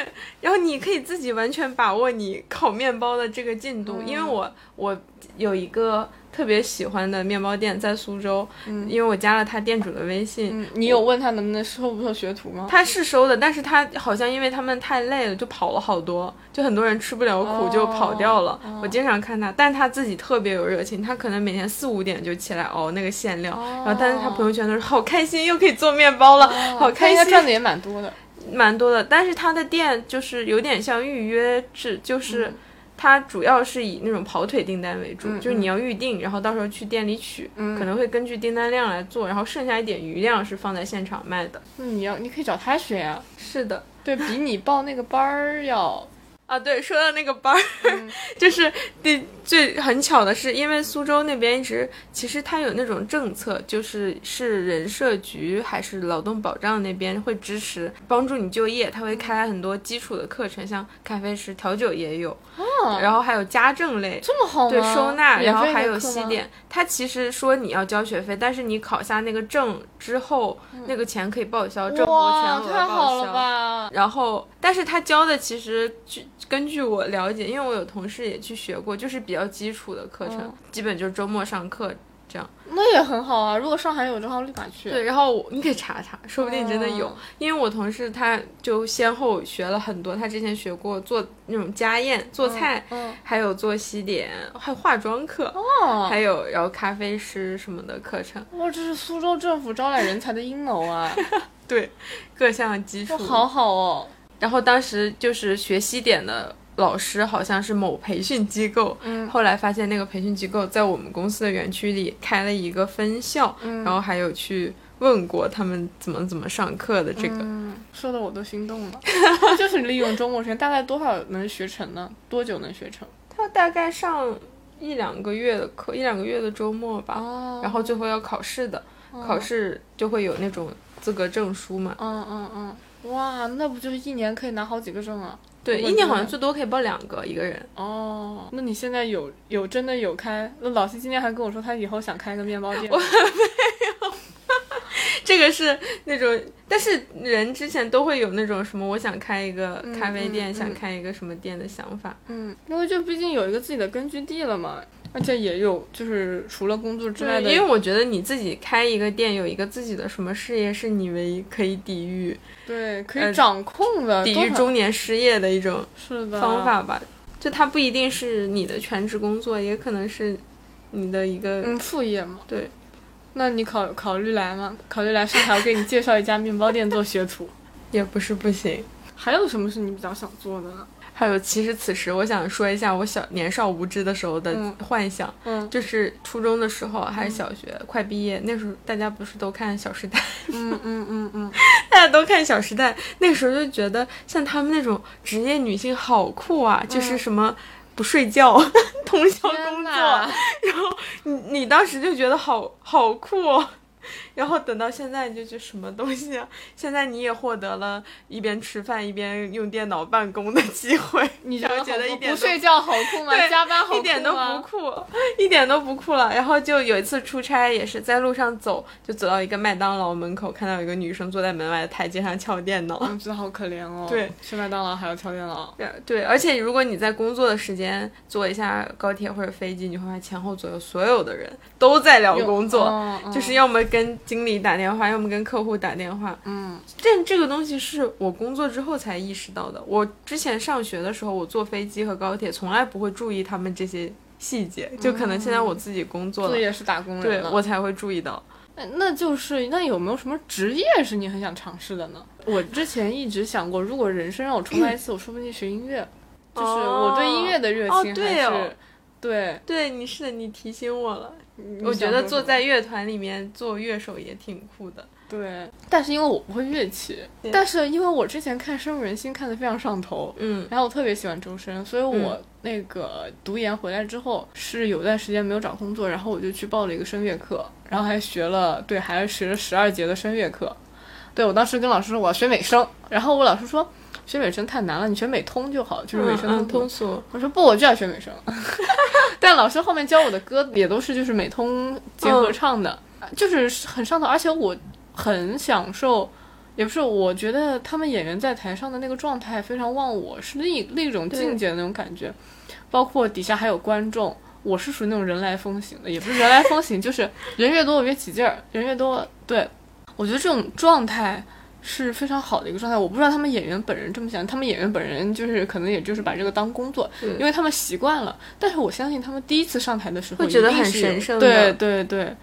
[0.40, 4.96] 然后你可以自己完全把握你烤面包的这个进度，因为我我
[5.36, 8.46] 有一个特别喜欢的面包店在苏州，
[8.86, 12.66] 因为我加了他店主的微信，嗯，你有问他能不能收不收学徒吗？
[12.70, 18.52] 他是收的，但是他好像因为他们太累了，就跑了好多，就很多人吃不了苦就跑掉了。
[18.64, 26.46] 哦我经常看他，但他自己特别有热情，他可能每天四五点就起来熬那个馅料，哦然后但是他朋友圈都是好开心，又可以做面包了，
[26.78, 28.12] 好开心，赚的也蛮多的。
[28.52, 29.02] 蛮多的。
[29.04, 32.52] 但是他的店就是有点像预约制，就是。
[32.98, 37.78] 嗯它主要是以那种跑腿订单为主，嗯就是你要预定，然后到时候去店里取，嗯。
[37.78, 41.62] 可能会根据订单量来做，然后剩下一点余量是放在现场卖的。
[41.76, 46.04] 那你要，你可以找他学呀、是的，对比你报那个班儿要
[46.48, 47.60] 啊，对，说到那个班儿，
[48.38, 64.70] 就是第最很巧的是，因为苏州那边一直其实它有那种政策，就是是人社局还是劳动保障那边会支持帮助你就业，他会开很多基础的课程，像咖啡师、调酒也有，哦，然后还有家政类，这么好吗？
[64.70, 66.50] 对收纳，然后还有西点。
[66.70, 73.32] 他其实说你要交学费，但是你考下那个证之后，那个钱可以报销，政府全哇，额太好了报销。
[73.34, 73.90] 吧！
[73.92, 81.92] 然后，但是他教的其实据根据我了解，因为我有同事也去学过，就是比较基础的课程，嗯基本就是周末上课
[82.28, 82.48] 这样。
[82.70, 83.56] 那也很好啊。
[83.56, 84.90] 如果上海有，的话立马去。
[84.90, 87.08] 对，然后你可以查查，说不定真的有。
[87.08, 98.44] 哦因为我同事他就先后学了很多，他之前学过做那种家宴、做菜，嗯，还有做西点，还有化妆课，哦，还有然后咖啡师什么的课程。
[98.52, 101.10] 哇，这是苏州政府招揽人才的阴谋啊！
[101.66, 101.90] 对，
[102.36, 103.18] 各项基础哇，。
[103.18, 104.06] 好好哦。
[104.40, 117.36] 然后当时就是学西点的老师好像是某培训机构，嗯后来发现那个培训机构在我们公司的园区里开了一个分校，嗯然后还有去问过他们怎么怎么上课的这个。
[117.40, 119.00] 嗯，说的我都心动了。
[119.58, 122.10] 就是利用周末时间，大概多少能学成呢？
[122.28, 123.06] 多久能学成？
[123.28, 124.36] 他大概上
[124.80, 130.70] 一两个月的课，一两个月的周末吧，哦然后最后要考试的，考试就会有那种
[131.00, 131.96] 资格证书嘛。
[131.98, 135.38] 嗯嗯嗯，哇，那不就是一年可以拿好几个证啊？
[135.64, 137.60] 对，一年好像最多可以报两个一个人。
[137.74, 140.50] 哦，那你现在有有真的有开？
[140.60, 142.90] 那老西今天还跟我说，他以后想开个面包店。
[142.90, 144.14] 我没有
[145.24, 152.16] 这个是那种，但是人之前都会有那种什么，我想开一个咖啡店，嗯嗯想开一个什么店的想法。
[152.28, 154.80] 嗯，因为就毕竟有一个自己的根据地了嘛，
[155.12, 166.64] 而且也有就是除了工作之外，的，因为我觉得你自己开一个店，有一个自己的什么事业，是你唯一可以抵御对可呃以掌控的，抵御中年失业的一种是的方。
[166.64, 167.00] 法吧。
[167.40, 170.36] 就它不一定是你的全职工作，也可能是
[170.90, 172.40] 你的一个、嗯，副业嘛。
[172.46, 172.68] 对。
[173.34, 174.76] 那你考考虑来吗？
[174.88, 177.48] 考虑来上海，我给你介绍一家面包店做学徒。
[177.92, 178.84] 也不是不行。
[179.14, 180.86] 还有什么是你比较想做的呢？
[181.18, 190.16] 还有，其实此时我想说一下我小年少无知的时候的嗯幻想，嗯就是初中的时候还是小学、快毕业那时候，大家不是都看《小时代》，
[190.52, 191.52] 嗯嗯嗯嗯，
[191.90, 197.56] 大家都看《小时代》，那时候就觉得像他们那种职业女性好酷啊，就是什么
[197.96, 198.56] 不睡觉、
[199.04, 203.68] 通宵工作，然后你你当时就觉得好好酷哦。
[204.38, 206.48] 然后等到现在，你就觉得什么东西啊？
[206.76, 213.32] 现在你也获得了一边吃饭一边用电脑办公的机会， 你觉然后觉得一点不睡觉好酷吗？
[213.48, 213.98] 加班好酷吗？
[213.98, 214.94] 一点都不酷，
[215.38, 216.32] 一点都不酷了。
[216.32, 222.96] 然后就有一次出差，也是在路上走，就走到一个麦当劳门口，看到有一个女生坐在门外的台阶上敲电脑。
[223.00, 224.06] 我觉得好可怜哦。
[224.08, 225.74] 对，吃麦当劳还要敲电脑。
[225.76, 236.38] 对对，而且如果你在工作的时间坐一下高铁或者飞机，你会发现前后左右所有的人都在聊工作，就是要么跟经理打电话，要么跟客户打电话。
[236.44, 239.82] 嗯但这个东西是我工作之后才意识到的。
[239.86, 247.50] 我之前上学的时候，我坐飞机和高铁从来不会注意他们这些细节，就可能现在我自己工作了，这也是打工对人对。
[247.50, 248.42] 我才会注意到。
[248.76, 252.22] 那那就是那有没有什么职业是你很想尝试的呢？
[252.44, 256.06] 我之前一直想过，如果人生让我重来一次， 我说不定学音乐，
[256.54, 258.68] 就是我对音乐的热哦情还是、对哦
[259.20, 259.60] 对。
[259.64, 261.32] 对，你是的，你提醒我了。
[261.58, 265.04] 你我觉得坐在乐团里面做乐手也挺酷的。
[265.28, 267.18] 对，但是因为我不会乐器，
[267.52, 280.74] 但是因为我之前看《深入人心》看得非常上头，嗯然后我特别喜欢周深，所以我那个读研回来之后是有段时间没有找工作，然后我就去报了一个声乐课，然后还学了，对，还学了十二节的声乐课。
[281.34, 283.86] 对我当时跟老师说我要学美声，然后我老师说
[284.28, 287.22] 学美声太难了，你学美通就好，就是美声嗯嗯通通俗。
[287.32, 288.30] 我说不，我就要学美声。
[289.40, 292.98] 但老师后面教我的歌也都是就是美通结合唱的，
[293.34, 294.76] 就是很上头，而且我
[295.14, 296.30] 很享受。
[296.76, 302.32] 也不是，我觉得他们演员在台上的那个状态非常忘我，是另一另一种境界的那种感觉。
[302.90, 309.68] 包括底下还有观众，我是属于那种人来疯行的，也不是人来疯行，就是人越多我越起劲儿，人越多，对
[310.14, 311.42] 我觉得这种状态
[311.80, 312.96] 是非常好的一个状态。
[312.98, 318.36] 我不知道他们演员本人这么想，他们演员本人就是可能也就是把这个当工作，因为他们习惯了。
[318.58, 322.34] 但是我相信他们第一次上台的时候会觉得很神圣对对对。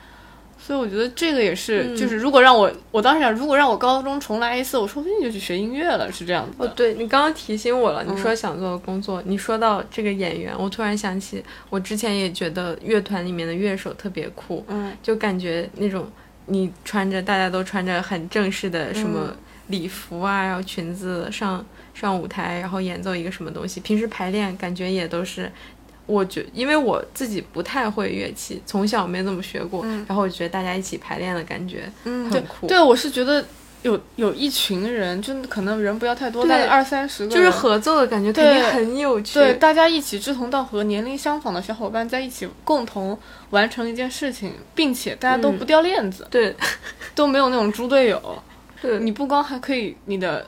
[0.58, 16.10] 所以我觉得这个也是，嗯就是如果让我，我当时想，如果让我高中重来一次，我说不定就去学音乐了，是这样子哦，对你刚刚提醒我了，你嗯说想做的工作，你说到这个演员，我突然想起，我之前也觉得乐团里面的乐手特别酷，嗯就感觉那种
[16.48, 19.36] 你穿着大家都穿着很正式的什么、
[19.68, 23.80] 礼服啊，然后裙子上上舞台，然后演奏一个什么东西。
[23.80, 25.52] 平时排练感觉也都是，
[26.06, 32.68] 我觉因为我自己不太会乐器，从小没怎么学过，然后我觉得大家一起排练的感觉，嗯，很酷。
[32.68, 33.44] 对，我是觉得。
[33.84, 39.36] 有有一群人，就可能人不要太多，大概二三十个，就是合作的感觉，肯定很有趣。
[39.36, 43.18] 对，大家一起志同道合、年龄相仿的小伙伴在一起，共同
[43.52, 46.56] 完成一件事情，并且大家都不掉链子，对，
[47.14, 48.42] 都没有那种猪队友。
[48.82, 50.46] 对，你不光还可以你的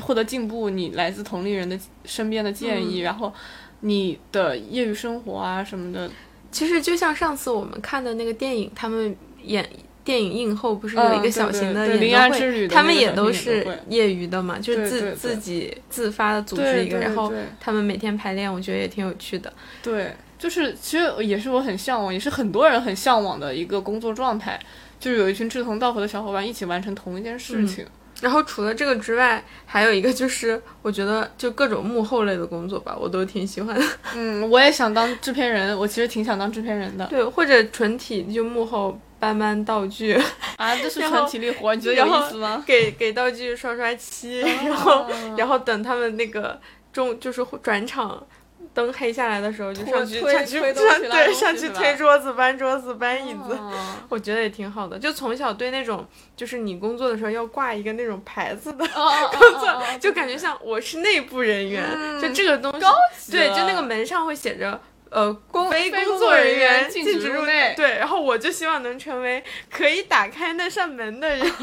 [0.00, 3.32] 获得进步，你来自同龄人的身边的建议，然后
[3.80, 6.10] 你的业余生活啊什么的，
[6.50, 9.68] 其实就像上次我们看的那个电影，他们演。
[10.04, 19.52] 电影映后不是有一个小型的演唱会，他们也都是业余的嘛，就是自自己自发的组织一个，然后他们每天排练，我觉得也挺有趣的。
[19.82, 24.58] 对，就是其实也是我很向往，也是很多人很向往的一个工作状态，
[24.98, 27.86] 就是有一群志同道合的小伙伴一起完成同一件事情。
[28.22, 33.86] 然后除了这个之外，还有一个就是我觉得就各种幕后类的工作吧，我都挺喜欢的。
[34.14, 37.04] 嗯，我也想当制片人，我其实挺想当制片人的。
[37.08, 38.98] 对，或者纯体就幕后。
[39.22, 40.20] 搬搬道具
[40.56, 42.60] 啊，这是纯体力活，你觉得有意思吗？
[42.66, 45.06] 给给道具刷刷漆，然后
[45.38, 46.60] 然后等他们那个
[46.92, 48.26] 中就是转场
[48.74, 53.58] 灯黑下来的时候，就上去上去对上去推桌子、搬桌子、搬椅子，
[54.08, 54.98] 我觉得也挺好的。
[54.98, 56.06] 就从小对那种
[56.36, 61.84] 就是你工作的时候要挂一个那种牌子的 工作，就感觉像我是内部人员，
[62.20, 62.72] 就这个东
[63.18, 64.80] 西，对，就那个门上会写着。
[65.12, 65.36] 呃，
[65.70, 67.74] 非工作人员禁止入内。
[67.76, 71.40] 对，然后我就希望能成为可以打开那扇门的人。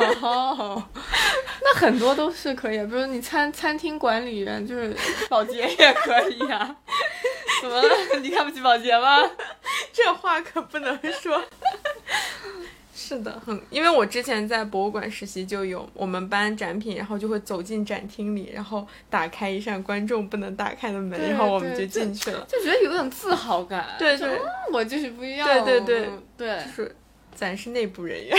[1.61, 4.95] 那很多都是可以，比如你餐餐厅管理员，就是
[5.27, 6.75] 保洁也可以呀。
[7.61, 7.89] 怎么了？
[8.21, 9.29] 你看不起保洁吗？
[9.91, 11.43] 这话可不能说。
[13.01, 23.95] 是的，很，因为我之前在博物馆实习，就有我们班展品，然后就会走进展厅里，然后打开一扇观众不能打开的门，然后我们就进去了，就觉得有种自豪感。
[23.97, 24.37] 对对，
[24.73, 25.47] 我就是不一样。
[25.47, 26.93] 对对对对，就是
[27.33, 28.37] 咱是内部人员，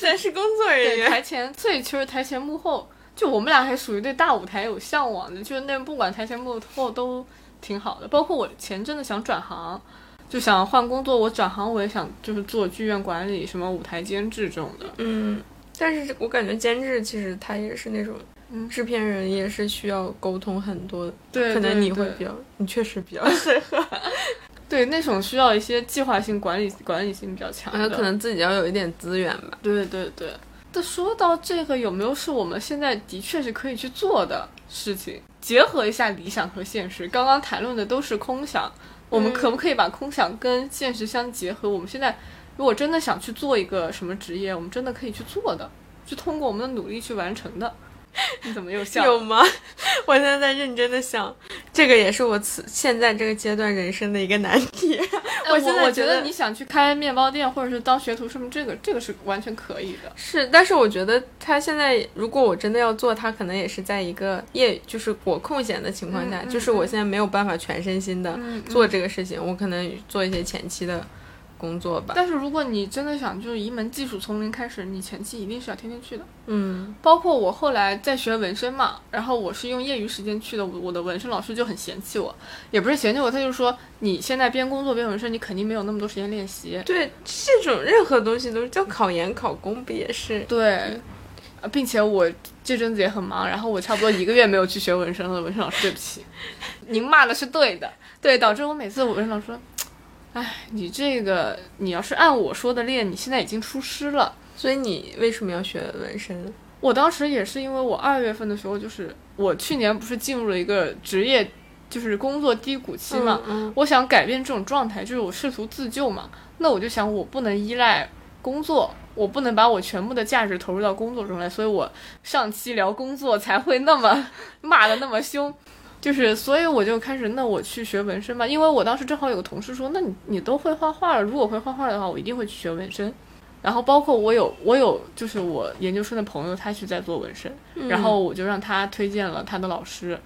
[0.00, 1.08] 咱是工作人员。
[1.08, 7.24] 台前，所以其实台前幕后，就我们俩还属于对大舞台有向往的，就是那不管台前幕后都
[7.60, 8.08] 挺好的。
[8.08, 9.80] 包括我前阵子想转行。
[10.28, 14.86] 就想换工作，我转行我也想就是做剧院管理，什么舞台监制这种的。
[14.98, 15.40] 嗯，
[15.78, 18.16] 但是我感觉监制其实他也是那种，
[18.68, 21.12] 制片人也是需要沟通很多。
[21.30, 23.86] 对，可能你会比较，你确实比较 适合。
[24.68, 29.58] 对，那种需要一些计划性管理、管理性比较强的，可能自己要有一点资源吧。
[29.62, 30.30] 对对对。
[30.72, 35.20] 那说到这个，有没有是我们现在的确是可以去做的事情？
[35.40, 38.72] 结合一下理想和现实，刚刚谈论的都是空想。
[39.08, 41.68] 我们可不可以把空想跟现实相结合？
[41.68, 42.18] 我们现在
[42.56, 45.70] 如果真的想去做一个什么职业，我们真的可以去做的，
[46.06, 47.74] 去通过我们的努力去完成的。
[48.42, 49.04] 你怎么又笑？
[49.04, 49.42] 有吗？
[50.06, 51.34] 我现在在认真的想，
[51.72, 54.98] 这个也是我此现在这个阶段人生的一个难题。
[55.50, 60.12] 我现在觉得你想去开面包店，或者是当学徒，是不是这个这个是完全可以的？
[60.16, 71.04] 是，但是我觉得他现在如果我真的要做，他可能也是在一个业，就是我空闲的情况下，就是我现在没有办法全身心的做这个事情，我可能做一些前期的。
[71.64, 76.24] 工作吧，但是如果你真的想就是一门技术从零开始，你前期一定是要天天去的。
[76.46, 82.34] 嗯，包括我后来在学纹身嘛，然后我是用业余时间去的，我的纹身老师就很嫌弃我，
[82.70, 86.78] 也不是嫌弃我，他就说你现在边工作边纹身，你肯定没有那么多时间练习。
[86.84, 90.40] 对，这种任何东西都是叫考研考公，不也是？
[90.40, 91.00] 对，
[91.72, 92.30] 并且我
[92.62, 95.40] 这阵子也很忙，然后我差不多一个月没有去学纹身了。
[95.40, 96.24] 纹身老师，对不起，
[96.88, 99.58] 您骂的是对的，对，导致我每次纹身老师说。
[100.34, 104.34] 哎，你这个，你要是按我说的练，你现在已经出师了。
[104.56, 106.52] 所以你为什么要学纹身？
[106.80, 111.50] 我当时也是因为我二月份的时候，就是我去年不是进入了一个职业，
[111.88, 113.40] 就是工作低谷期嘛。
[113.46, 113.72] 嗯。
[113.76, 116.28] 我想改变这种状态，就是我试图自救嘛。
[116.58, 118.08] 那我就想，我不能依赖
[118.42, 121.90] 工作，我不能把我全部的价值投入到工作中来，所以我
[122.22, 124.26] 上期聊工作才会那么
[124.60, 125.52] 骂的那么凶。
[126.04, 128.46] 就是，所以我就开始，那我去学纹身吧。
[128.46, 133.10] 因为我当时正好有个同事说，那你你都会画画了，如果会画画的话，我一定会去学纹身。
[133.62, 137.50] 然后包括我有我有，就是我研究生的朋友，他是在做纹身，
[137.88, 140.20] 然后我就让他推荐了他的老师，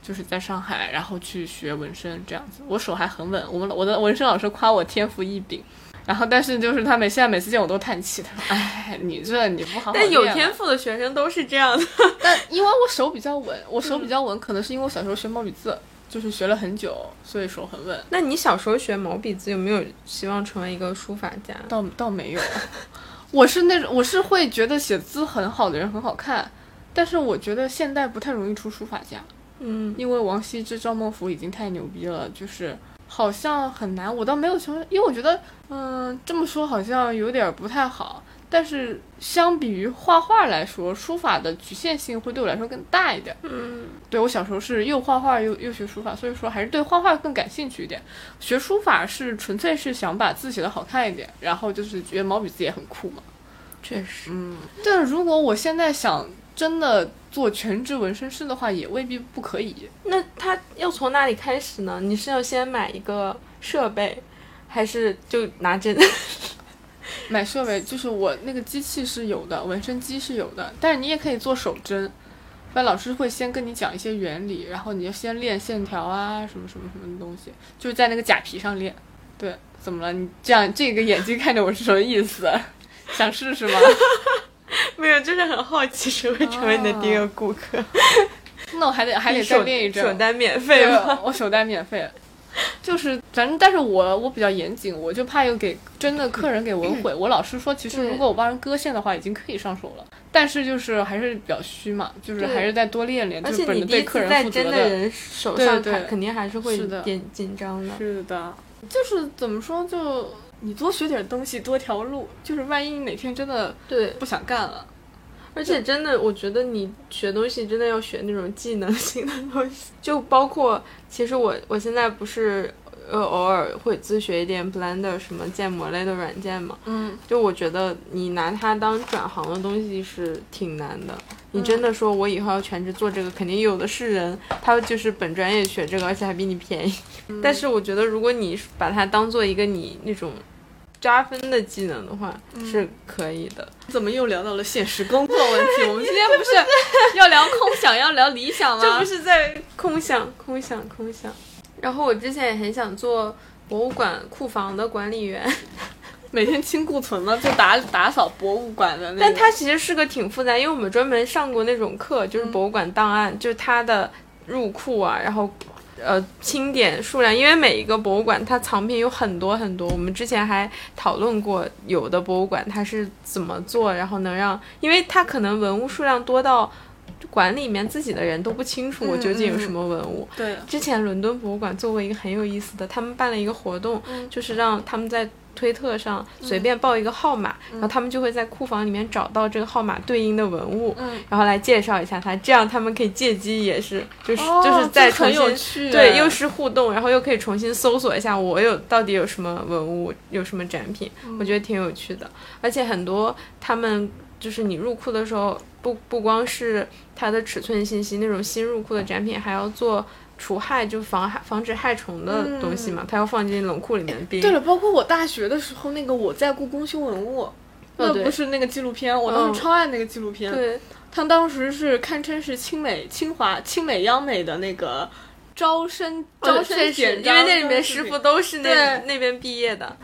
[0.00, 2.62] 就是在上海，然后去学纹身这样子。
[2.66, 5.62] 我手还很稳，我们我的纹身老师夸我天赋异禀。
[6.08, 11.86] 然后，但是就是他每现在每次见我都叹气，他说：“哎，你这你不好好但有天赋的学生都是这样的。
[12.18, 15.78] 但因为我手比较稳，我手比较稳，可能是因为我小时候学毛笔字，
[16.08, 18.02] 就是学了很久，所以手很稳。
[18.08, 21.54] 那你小时候学毛笔字，有没有希望成为一个书法家？
[21.68, 22.40] 倒倒没有。
[23.30, 26.50] 我是那种，我是会觉得写字很好的人很好看。
[26.94, 29.22] 但是我觉得现代不太容易出书法家，
[29.60, 32.74] 嗯，因为王羲之、赵孟頫已经太牛逼了，就是
[33.18, 34.14] 好像很难。
[34.14, 35.40] 我倒没有想，因为我觉得，
[35.70, 38.22] 嗯，这么说好像有点不太好。
[38.48, 43.36] 但是相比于画画来说，书法的局限性会对我来说更大一点。
[43.42, 48.00] 嗯，对我小时候是又画画又又学书法，所以说还是对画画更感兴趣一点。
[48.38, 53.20] 学书法是纯粹是想把字写得好看一点，然后就是觉得毛笔字也很酷嘛。
[53.82, 54.56] 确实，嗯。
[54.84, 56.24] 但如果我现在想
[56.58, 59.88] 真的做全职纹身师的话，也未必不可以。
[60.02, 62.00] 那他要从哪里开始呢？
[62.02, 64.20] 你是要先买一个设备，
[64.66, 65.96] 还是就拿针？
[67.30, 72.10] 买设备就是我那个机器是有的，纹身机是有的，但是你也可以做手针。
[72.74, 78.92] 那老师会先跟你讲一些原理，然后你就先练线条啊，什么什么什么的东西，就是在那个假皮上练。
[79.38, 80.12] 对，怎么了？
[80.12, 82.50] 你这样这个眼睛看着我是什么意思？
[83.12, 83.78] 想试试吗？
[84.96, 87.82] 没有，就是很好奇谁会成为你的第一个顾客。
[88.74, 90.04] 那我还得还得再练一阵。
[90.04, 91.18] 首单免费吗？
[91.22, 92.08] 我首单免费。
[92.82, 97.14] 就是反正，但是我我比较严谨，我就怕又给真的客人给纹毁。
[97.14, 100.04] 我老师说，其实如果我帮人割线的话，已经可以上手了。
[100.32, 103.44] 但是就是还是比较虚嘛，就是还是再多练练。
[103.46, 107.94] 而且你对客人在真的人手上对肯定还是会有点紧张的。
[107.96, 108.52] 是的，
[108.88, 112.28] 就是怎么说，就你多学点东西，多条路。
[112.42, 114.86] 就是万一你哪天真的对不想干了。
[115.54, 122.72] 而且真的，我觉得你学东西真的要学那种技能性的东西， 就包括其实我我现在不是
[123.10, 131.16] 呃偶尔会自学一点 Blender 什么建模类的软件嘛，嗯，就我觉得你拿它当转行的东西是挺难的。
[131.52, 136.94] 你真的说我以后要全职做这个，肯定有的是人，他就是本专业学这个，而且还比你便宜。
[137.42, 140.32] 但是我觉得如果你把它当做一个你那种。
[141.00, 142.36] 加分的技能的话
[142.68, 143.68] 是可以的。
[143.86, 145.84] 怎么又聊到了现实工作问题？
[145.88, 146.50] 我们今天不是
[147.16, 148.82] 要聊空想，要聊理想吗？
[148.82, 151.32] 这不是在空想、空想、空想。
[151.80, 153.34] 然后我之前也很想做
[153.68, 155.50] 博物馆库房的管理员，
[156.30, 159.20] 每天清库存嘛，就打打扫博物馆的那。
[159.20, 164.10] 但它其实是个挺复杂，因为我们专门上过那种课，就是博物馆档案，就是它的
[164.46, 165.50] 入库啊，然后。
[166.00, 169.88] 呃，清点数量，因为每一个博物馆它藏品有很多很多。
[169.88, 176.70] 我们之前还讨论过，有的博物馆它是怎么做，然后能让，因为它可能文物数量多到
[177.30, 180.28] 馆里面自己的人都不清楚我究竟有什么文物。
[180.36, 185.28] 对，之前伦敦博物馆做过一个很有意思的，他们办了一个活动，就是让他们在。
[185.54, 190.94] 推特上随便报一个号码，然后他们就会在库房里面找到这个号码对应的文物，
[191.28, 201.10] 然后来介绍一下它，这样他们可以借机也是就是就是再重新对又是互动，然后又可以重新搜索一下我有到底有什么文物有什么展品，
[201.40, 204.08] 我觉得挺有趣的，而且很多他们
[204.40, 210.04] 就是你入库的时候不不光是它的尺寸信息，那种新入库的展品还要做。
[210.40, 214.40] 除害就防害防止害虫的东西嘛，它要放进冷库里面冰。
[214.40, 217.48] 对了，包括我大学的时候那个我在故宫修文物，
[217.96, 220.52] 那不是那个纪录片，我当时超爱那个纪录片。
[220.52, 220.78] 对，
[221.10, 225.10] 他当时是堪称是清美清华清美央美的那个
[225.56, 229.96] 招生招生简章因为那里面师傅都是那那边毕业的，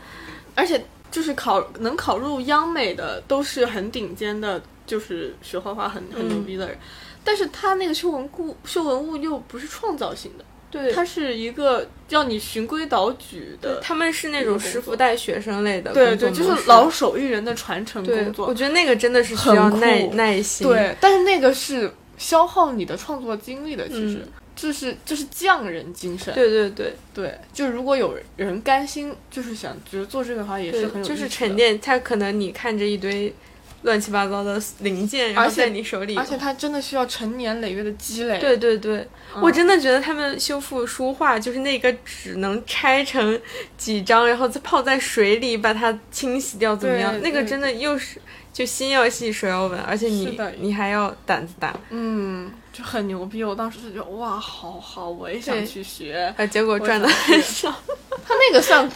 [0.53, 0.83] 而且
[1.15, 6.77] 就是考能考入央美的都是很顶尖的，就是学画画很很牛逼的人。
[7.23, 13.79] 但是他那个修文物修文物又不是创造性的，对，他是一个要你循规蹈矩的。
[13.81, 18.47] 他们是那种师傅带学生类的，对对，就是老手艺人的传承工作。
[18.47, 20.67] 我觉得那个真的是需要耐耐心。
[20.67, 24.19] 对，但是那个是消耗你的创作精力的，其实
[24.55, 26.33] 就是就是匠人精神。
[26.33, 31.79] 对对对对，就如果有人甘心，就是想觉得做这个的话，也是很有就是沉淀。
[31.79, 33.33] 他可能你看着一堆。
[33.81, 38.39] 乱七八糟的零件，然后在你手里，而且它真的需要成年累月的积累。
[38.39, 39.07] 对对对，
[39.39, 43.39] 我真的觉得他们修复书画，就是那个纸能拆成
[43.77, 47.13] 几张，然后再泡在水里把它清洗掉，怎么样？
[47.21, 48.19] 那个真的又是
[48.51, 53.43] 就心要细，手要稳，而且你你还要胆子大，嗯，就很牛逼。
[53.43, 57.71] 我当时就觉得哇，好好，我也想去学，结果赚的很少。
[58.27, 58.89] 他那个算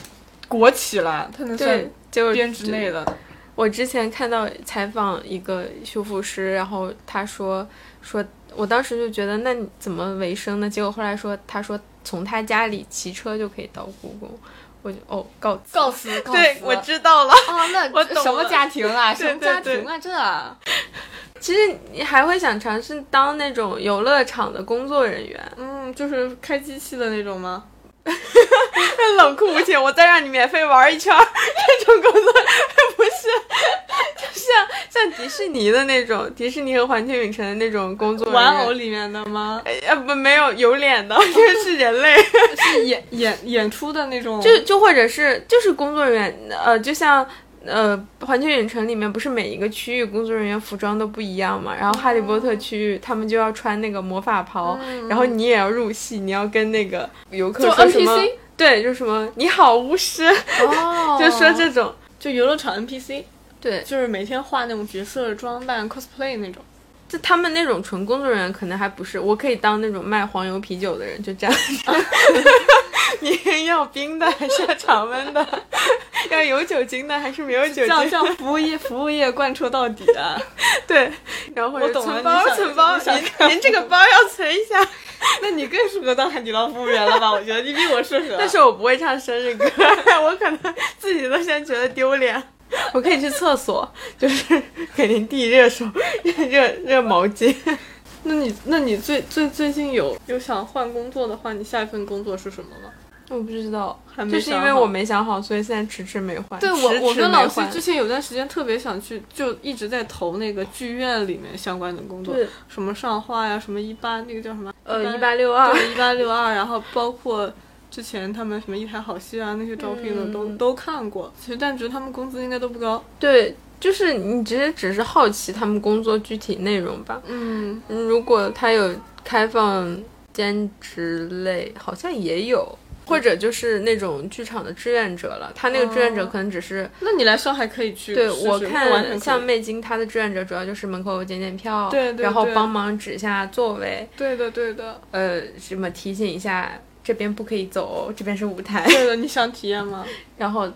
[0.48, 3.18] 国企了，他那算结果编制内的。
[3.56, 7.68] 我之前看到采访一个修复师，然后他说
[8.02, 8.24] 说，
[8.56, 10.70] 我当时就觉得那怎么维生呢？
[10.70, 14.40] 结果后来说，他说从他家里骑车就可以到故宫，
[14.82, 19.14] 我就哦告告辞，对我知道了啊，那 我什么家庭啊？
[19.14, 19.98] 什么家庭啊？
[20.00, 20.10] 这
[21.40, 21.60] 其实
[21.92, 27.64] 你还会想尝试当那种游乐场的工作人员，嗯，就是开机器的那种吗？
[29.18, 31.14] 冷酷无情，我再让你免费玩一圈，
[31.80, 32.34] 这种工作
[32.96, 33.28] 不是，
[34.18, 39.62] 就像像迪士尼的那种，迪士尼和环球影城的那种工作玩偶里面的吗？
[39.66, 42.16] 哎呀不没有有脸的， 这是人类，
[42.58, 47.28] 是演演演出的那种，就就或者是就是工作人员，呃，就像。
[47.66, 51.76] 呃，环球影城里面不是每一个区域工作人员服装都不一样嘛？
[51.76, 54.80] 然后哈利波特区域他们就要穿那个魔法袍，
[55.10, 58.32] 然后你也要入戏，你要跟那个游客就说什么 NPC？
[58.56, 60.24] 对，就什么你好巫师，
[60.62, 61.94] 哦 就说这种。
[62.20, 63.24] 就游乐场 NPC，
[63.62, 66.62] 对，就是每天画那种角色装扮 cosplay 那种。
[67.08, 71.56] 就他们那种纯工作人员可能还不是，我可以当那种卖黄油啤酒的人，就这样。
[73.56, 75.46] 你要冰的还是要常温的？
[76.32, 78.10] 要有酒精的还是没有酒精？
[78.12, 80.40] 样服务业服务业贯彻到底啊！
[80.88, 81.12] 对，
[81.56, 84.86] 然后或者我存包存包，您您这个包要存一下。
[85.42, 87.32] 那你更适合当海底捞服务员了吧？
[87.32, 88.36] 我觉得你比我适合。
[88.38, 89.66] 但是我不会唱生日歌，
[90.24, 92.42] 我可能自己都先觉得丢脸。
[92.94, 94.62] 我可以去厕所，就是
[94.96, 95.86] 给您递热手、
[96.24, 97.54] 热热毛巾。
[98.24, 102.92] 那你那你最最最近有有想换工作的话，你下一份工作是什么吗？
[103.30, 106.60] 我不知道，还没就是因为我没想好，所以现在迟迟没换。
[106.60, 114.74] 对我，我跟老师之前有段时间特别想去，就一直在投那个剧院里面相关的工作对，什么上画呀，什么一八那个叫什么？
[114.84, 117.52] 呃一八六二，对，一八六二，然后包括
[117.92, 121.32] 之前他们什么一台好戏啊那些招聘的都、嗯都看过。
[121.40, 123.04] 其实但觉得他们工资应该都不高。
[123.20, 127.22] 对，就是你直接只是好奇他们工作具体内容吧。
[127.28, 130.02] 嗯，嗯如果他有开放
[130.34, 132.68] 兼职类，好像也有。
[133.10, 148.86] 或者就是那种剧场的志愿者了，他那个志愿者哦可能只是、那你来上海可以去对我看像魅晶，他的志愿者主要就是门口检检票，对对对然后帮忙指下座位，对的对的呃，什么提醒一下这边不可以走，这边是舞台。
[148.86, 150.06] 对的，你想体验吗？
[150.38, 150.72] 然后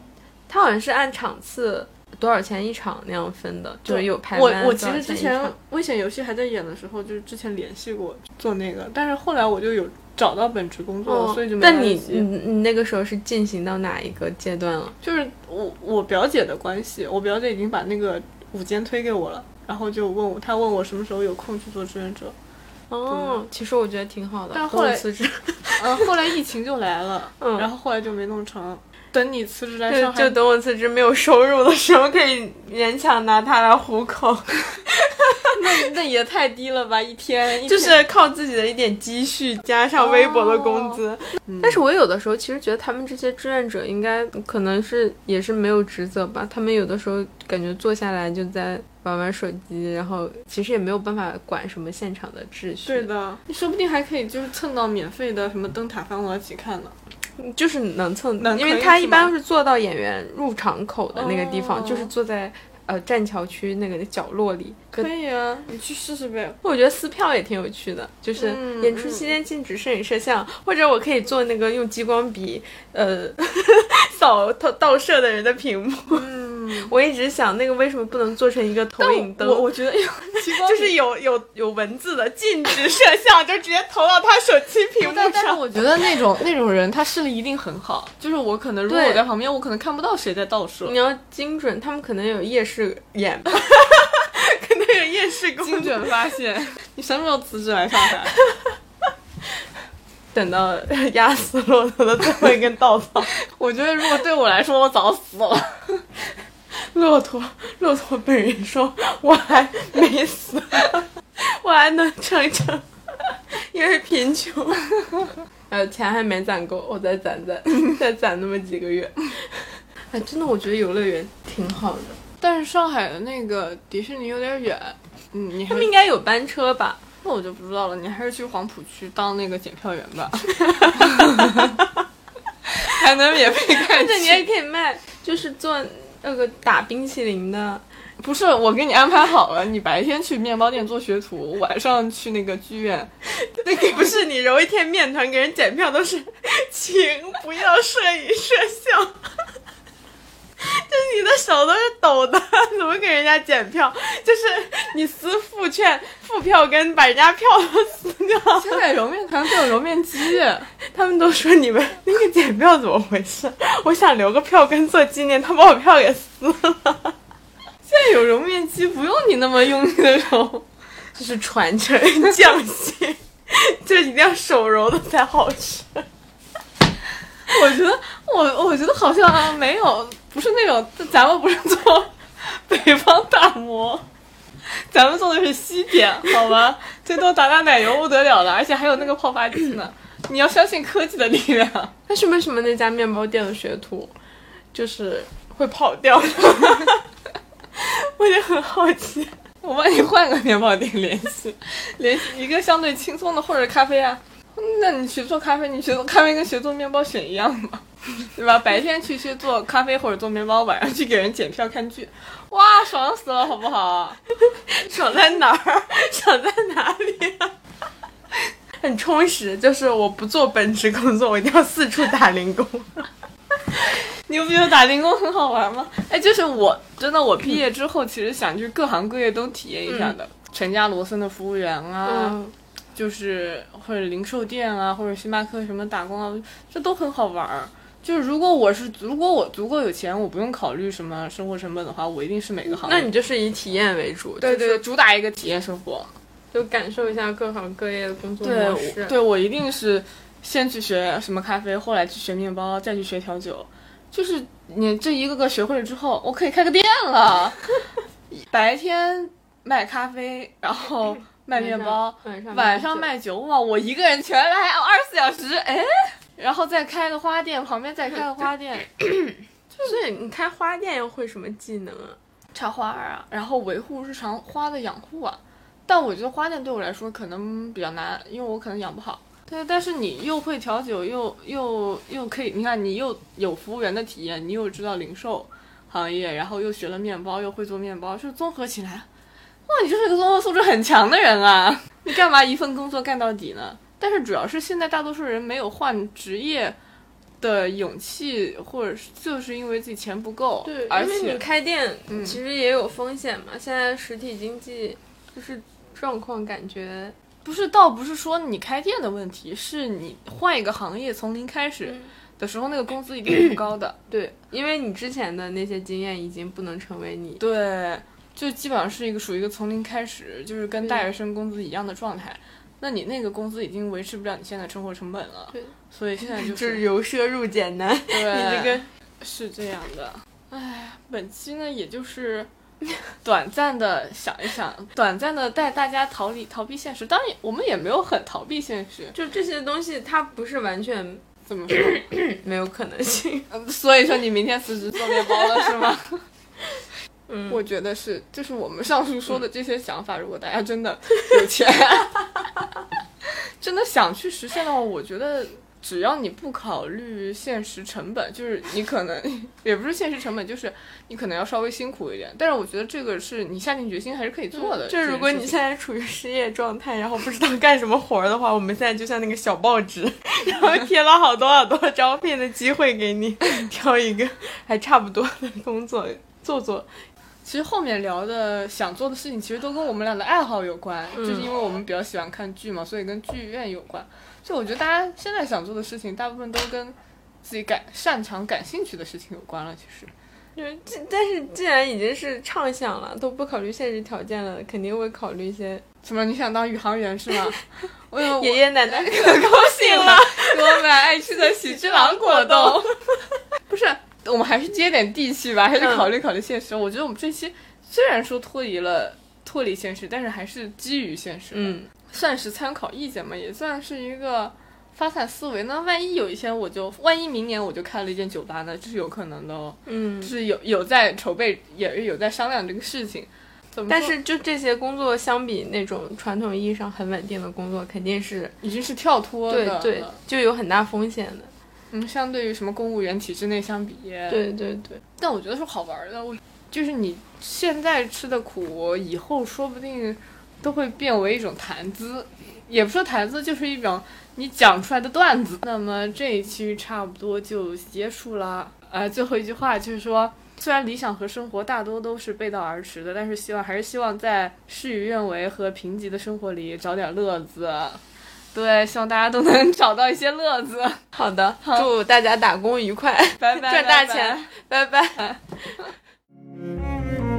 [0.50, 1.86] 他好像是按场次
[2.20, 5.40] 多少钱一场那样分的，就是有排我班我其实之前
[5.72, 14.92] 危险游戏还在演的时候，就是之前联系过做那个，但是后来我就有找到本职工作了，哦所以就没但你你你那个时候是进行到哪一个阶段了？
[15.02, 22.32] 就是我我表姐的关系，我表姐已经把那个午间推给我了，然后就问我，她问我什么时候有空去做志愿者。
[22.90, 24.52] 哦，其实我觉得挺好的。
[24.54, 25.28] 但后来辞职，
[25.84, 28.78] 嗯， 后来疫情就来了，嗯然后后来就没弄成。
[29.14, 34.36] 等你辞职来就上海，就等我辞职没有收入的时候，可以勉强拿它来糊口，
[35.62, 41.16] 那那也太低了吧，一天一就是靠自己的一点积蓄加上微薄的工资。
[41.46, 52.88] 嗯但是我有的时候其实觉得他们这些志愿者应该可能是也是没有职责吧，他们有的时候感觉坐下来就在玩玩手机，然后其实也没有办法管什么现场的秩序。
[52.88, 56.92] 对的，你说不定还可以就是蹭到免费的什么灯塔翻我一起看呢。
[57.56, 62.52] 就是能蹭，能因为他一般是坐到演员入场口的那个地方，哦就是坐在
[62.86, 64.74] 呃栈桥区那个角落里。
[64.92, 66.54] 可以啊，你去试试呗。
[66.62, 72.62] 我觉得撕票也挺有趣的，就是嗯演出期间禁止摄影摄像，或者我可以做那个用激光笔
[72.92, 73.28] 呃
[74.20, 75.98] 扫倒倒射的人的屏幕。
[76.12, 76.53] 嗯，
[76.90, 79.48] 我一直想那个为什么不能做成一个投影灯？
[79.48, 80.08] 我我觉得有
[80.68, 85.52] 就是有有有文字的禁止摄像，就直接投到他手机屏幕但但是。
[85.54, 88.08] 我觉得那种 那种人，他视力一定很好。
[88.20, 90.98] 就是我可能如果我在旁边，我可能看不到谁在倒数你。
[90.98, 95.82] 要精准，他们可能有夜视眼， 可能有夜视功能。
[95.82, 98.26] 精准发现，你什么时候辞职来上海？
[100.34, 100.76] 等到
[101.14, 103.24] 压死骆驼的最后一根稻草，
[103.60, 105.74] 我觉得如果对我来说，我早死了。
[106.94, 107.44] 骆驼，
[107.80, 110.62] 骆驼本人说：“我还没死，
[111.62, 112.82] 我还能撑撑，
[113.72, 114.66] 因为贫穷，
[115.70, 117.62] 呃，钱还没攒够，我再攒攒，
[118.00, 119.12] 再攒那么几个月。”
[120.12, 122.02] 哎，真的，我觉得游乐园挺好的，
[122.40, 124.80] 但是上海的那个迪士尼有点远，
[125.32, 126.98] 嗯，你他们应该有班车吧？
[127.24, 127.96] 那我就不知道了。
[127.96, 130.30] 你还是去黄浦区当那个检票员吧，
[132.62, 134.44] 还能免费看而且你也。
[134.44, 135.84] 可以卖，就是做
[136.24, 137.80] 那个打冰淇淋的。
[138.22, 143.10] 不是，我给你安排好了，你白天去面包店做学徒，晚上去那个剧院。
[143.66, 146.24] 那个不是你揉一天面团给人检票都是，
[146.72, 146.96] 请
[147.44, 148.56] 不要摄影摄
[148.86, 149.14] 像。
[150.94, 152.40] 就 是你的手都是抖的，
[152.78, 153.92] 怎么给人家检票？
[154.24, 154.42] 就是
[154.96, 158.40] 你撕副券、副票根，把人家票都撕掉。
[158.62, 160.40] 现在揉面团都有揉面机，
[160.96, 163.52] 他们都说你们那个检票怎么回事？
[163.84, 166.54] 我想留个票根做纪念，他把我票给撕了。
[167.82, 170.66] 现在有揉面机，不用你那么用力的揉。
[171.18, 172.00] 这是传承
[172.32, 173.16] 匠心，
[173.86, 175.84] 就一定要手揉的才好吃。
[177.62, 178.00] 我觉得
[178.34, 182.06] 我我觉得好像没有，不是那种，咱们不是做
[182.68, 184.00] 北方大馍，
[184.92, 186.78] 咱们做的是西点，好吧？
[187.06, 189.94] 最多打打奶油不得了了，而且还有那个泡发剂呢。
[190.30, 191.70] 你要相信科技的力量。
[192.08, 194.10] 那是为什么那家面包店的学徒
[194.74, 195.22] 就是
[195.58, 196.22] 会跑掉？
[198.18, 199.28] 我也很好奇。
[199.60, 201.54] 我帮你换个面包店联系，
[201.98, 204.18] 联系一个相对轻松的，或者咖啡啊。
[204.82, 207.70] 那你学做咖啡，你学做咖啡跟学做面包选一样吗？
[208.36, 208.60] 对吧？
[208.60, 212.08] 白天去去做咖啡或者做面包，晚上去给人检票看剧，
[212.50, 214.14] 哇，爽死了，好不好？
[214.90, 215.84] 爽在哪儿？
[216.12, 217.50] 爽在哪里啊？
[218.82, 222.68] 很充实，就是我不做本职工作，我一定要四处打零工。
[224.28, 225.88] 你不觉得打零工很好玩吗？
[226.10, 232.44] 哎，就是我真的，我毕业之后其实想就是各行各业都体验一下的，全家罗森的服务员啊，
[232.94, 236.34] 就是或者零售店啊，或者星巴克什么打工啊，
[236.72, 237.68] 这都很好玩儿。
[238.02, 242.98] 就是如果我是如果我足够有钱，我不用考虑什么生活成本的话，我一定是每个行业。
[242.98, 246.06] 那你就是以体验为主，对对，主打一个体验生活。
[246.54, 249.06] 就感受一下各行各业的工作模式。
[249.06, 250.04] 对，我一定是
[250.44, 253.66] 先去学什么咖啡，后来去学面包，再去学调酒。
[254.12, 257.52] 就是你这一个个学会了之后，我可以开个店了。
[258.52, 259.28] 白天
[259.64, 262.14] 卖咖啡，然后卖面包，
[262.56, 263.40] 晚上卖酒。
[263.40, 265.84] 哇，我一个人全来二十四小时，哎，
[266.36, 268.80] 然后再开个花店，旁边再开个花店。
[268.98, 272.10] 就是你开花店要会什么技能啊？
[272.54, 275.38] 插花啊，然后维护日常花的养护啊。
[275.86, 279.20] 但我觉得花店对我来说可能比较难，因为我可能养不好。
[279.46, 285.46] 对，但是你又会调酒，又又又可以，你看你又有服务员的体验，你又知道零售
[285.90, 289.02] 行业，然后又学了面包，又会做面包，就是综合起来，
[289.68, 291.82] 哇，你就是个综合素质很强的人啊！
[292.04, 293.78] 你干嘛一份工作干到底呢？
[294.00, 296.74] 但是主要是现在大多数人没有换职业
[297.42, 300.64] 的勇气，或者是就是因为自己钱不够。
[300.66, 303.54] 对，而且你开店其实也有风险嘛。
[303.60, 304.98] 现在实体经济
[305.36, 305.62] 就是。
[305.94, 307.10] 状况感觉
[307.46, 311.96] 不是，倒不是说你开店的问题，是你换一个行业从零开始
[312.38, 313.96] 的时候，那个工资一定是不高的。
[314.10, 317.38] 对，因为你之前的那些经验已经不能成为你。
[317.40, 317.98] 对，
[318.36, 322.36] 就基本上是一个属于一个从零开始，就是跟大学生工资一样的状态。
[322.80, 325.50] 那你那个工资已经维持不了你现在生活成本了。
[325.52, 327.98] 对，所以现在就是由奢入俭难。
[328.08, 328.82] 对，你这个
[329.22, 330.14] 是这样的。
[330.50, 332.46] 哎，本期呢，也就是。
[333.24, 337.08] 短暂的想一想，短暂的带大家逃离逃避现实。
[337.08, 339.10] 当然，我们也没有很逃避现实。
[339.14, 341.78] 就这些东西，它不是完全怎么说
[342.44, 343.42] 没有可能性。
[343.70, 345.98] 所以说，你明天辞职做面包了是吗？
[347.28, 351.00] 嗯，我觉得是，就是我们上述说的这些想法，如果大家真的
[351.40, 351.68] 有钱，
[353.60, 355.46] 真的想去实现的话，我觉得。
[355.86, 359.22] 只要你不考虑现实成本，就是你可能
[359.64, 360.72] 也不是现实成本，就是
[361.10, 362.34] 你可能要稍微辛苦一点。
[362.38, 364.88] 但是我觉得这个是你下定决心还是可以做的。
[364.88, 370.10] 就如果你现在处于失业状态，然后不知道干什么活儿的话，我们现在就像那个小报纸，
[370.48, 373.36] 然后贴了好多好多招聘的机会给你，
[373.70, 374.26] 挑一个
[374.66, 376.08] 还差不多的工作
[376.42, 376.88] 做做。
[377.54, 384.04] 其实后面聊的想做的事情，其实都跟我们俩的爱好有关，就是因为我们比较喜欢看剧嘛，所以跟剧院有关。
[384.44, 386.92] 就我觉得大家现在想做的事情，大部分都跟
[387.44, 389.76] 自己感擅长、感兴趣的事情有关了。
[389.76, 390.08] 其实，
[390.56, 396.26] 因为但是既然已经是畅想了，都不考虑现实条件了，肯定会考虑一些什么？
[396.26, 397.46] 你想当宇航员是吗？
[398.10, 400.18] 我 爷爷奶奶 可高兴了，
[400.56, 402.84] 给我买爱吃的喜之郎果冻。
[403.70, 403.86] 不是，
[404.26, 406.76] 我们还是接点地气吧，还是考虑考虑现实。
[406.76, 411.52] 我觉得我们这期虽然说脱离了脱离现实，但是还是基于现实。
[411.54, 411.84] 嗯。
[412.12, 414.52] 算是参考意见嘛，也算是一个
[414.94, 415.64] 发散思维。
[415.64, 418.78] 那万一有一天我就，万一明年我就开了一间酒吧呢？
[418.78, 419.76] 这是有可能的哦。
[419.88, 423.26] 嗯，就是有有在筹备，也是有在商量这个事情。
[423.90, 431.44] 但是就这些工作相比那种传统意义上很稳定的工作，肯定是已经是跳脱的，对对，就有很大风险的。
[431.94, 435.00] 嗯，相对于什么公务员体制内相比，对对对。
[435.18, 436.36] 但我觉得是好玩的，我
[436.70, 440.16] 就是你现在吃的苦，以后说不定。
[440.62, 442.26] 都会变为一种谈资，
[442.70, 444.02] 也不说谈资，就是一种
[444.36, 445.60] 你讲出来的段子。
[445.64, 448.72] 那么这一期差不多就结束了。
[448.90, 457.70] 呃，最后一句话就是说，虽然理想和生活大多都是背道而驰的，但是希望还是希望在事与愿违和贫瘠的生活里找点乐子。
[458.54, 460.82] 对希望大家都能找到一些乐子。
[461.12, 464.86] 好的祝大家打工愉快拜拜 赚大钱拜。
[464.86, 465.36] 拜。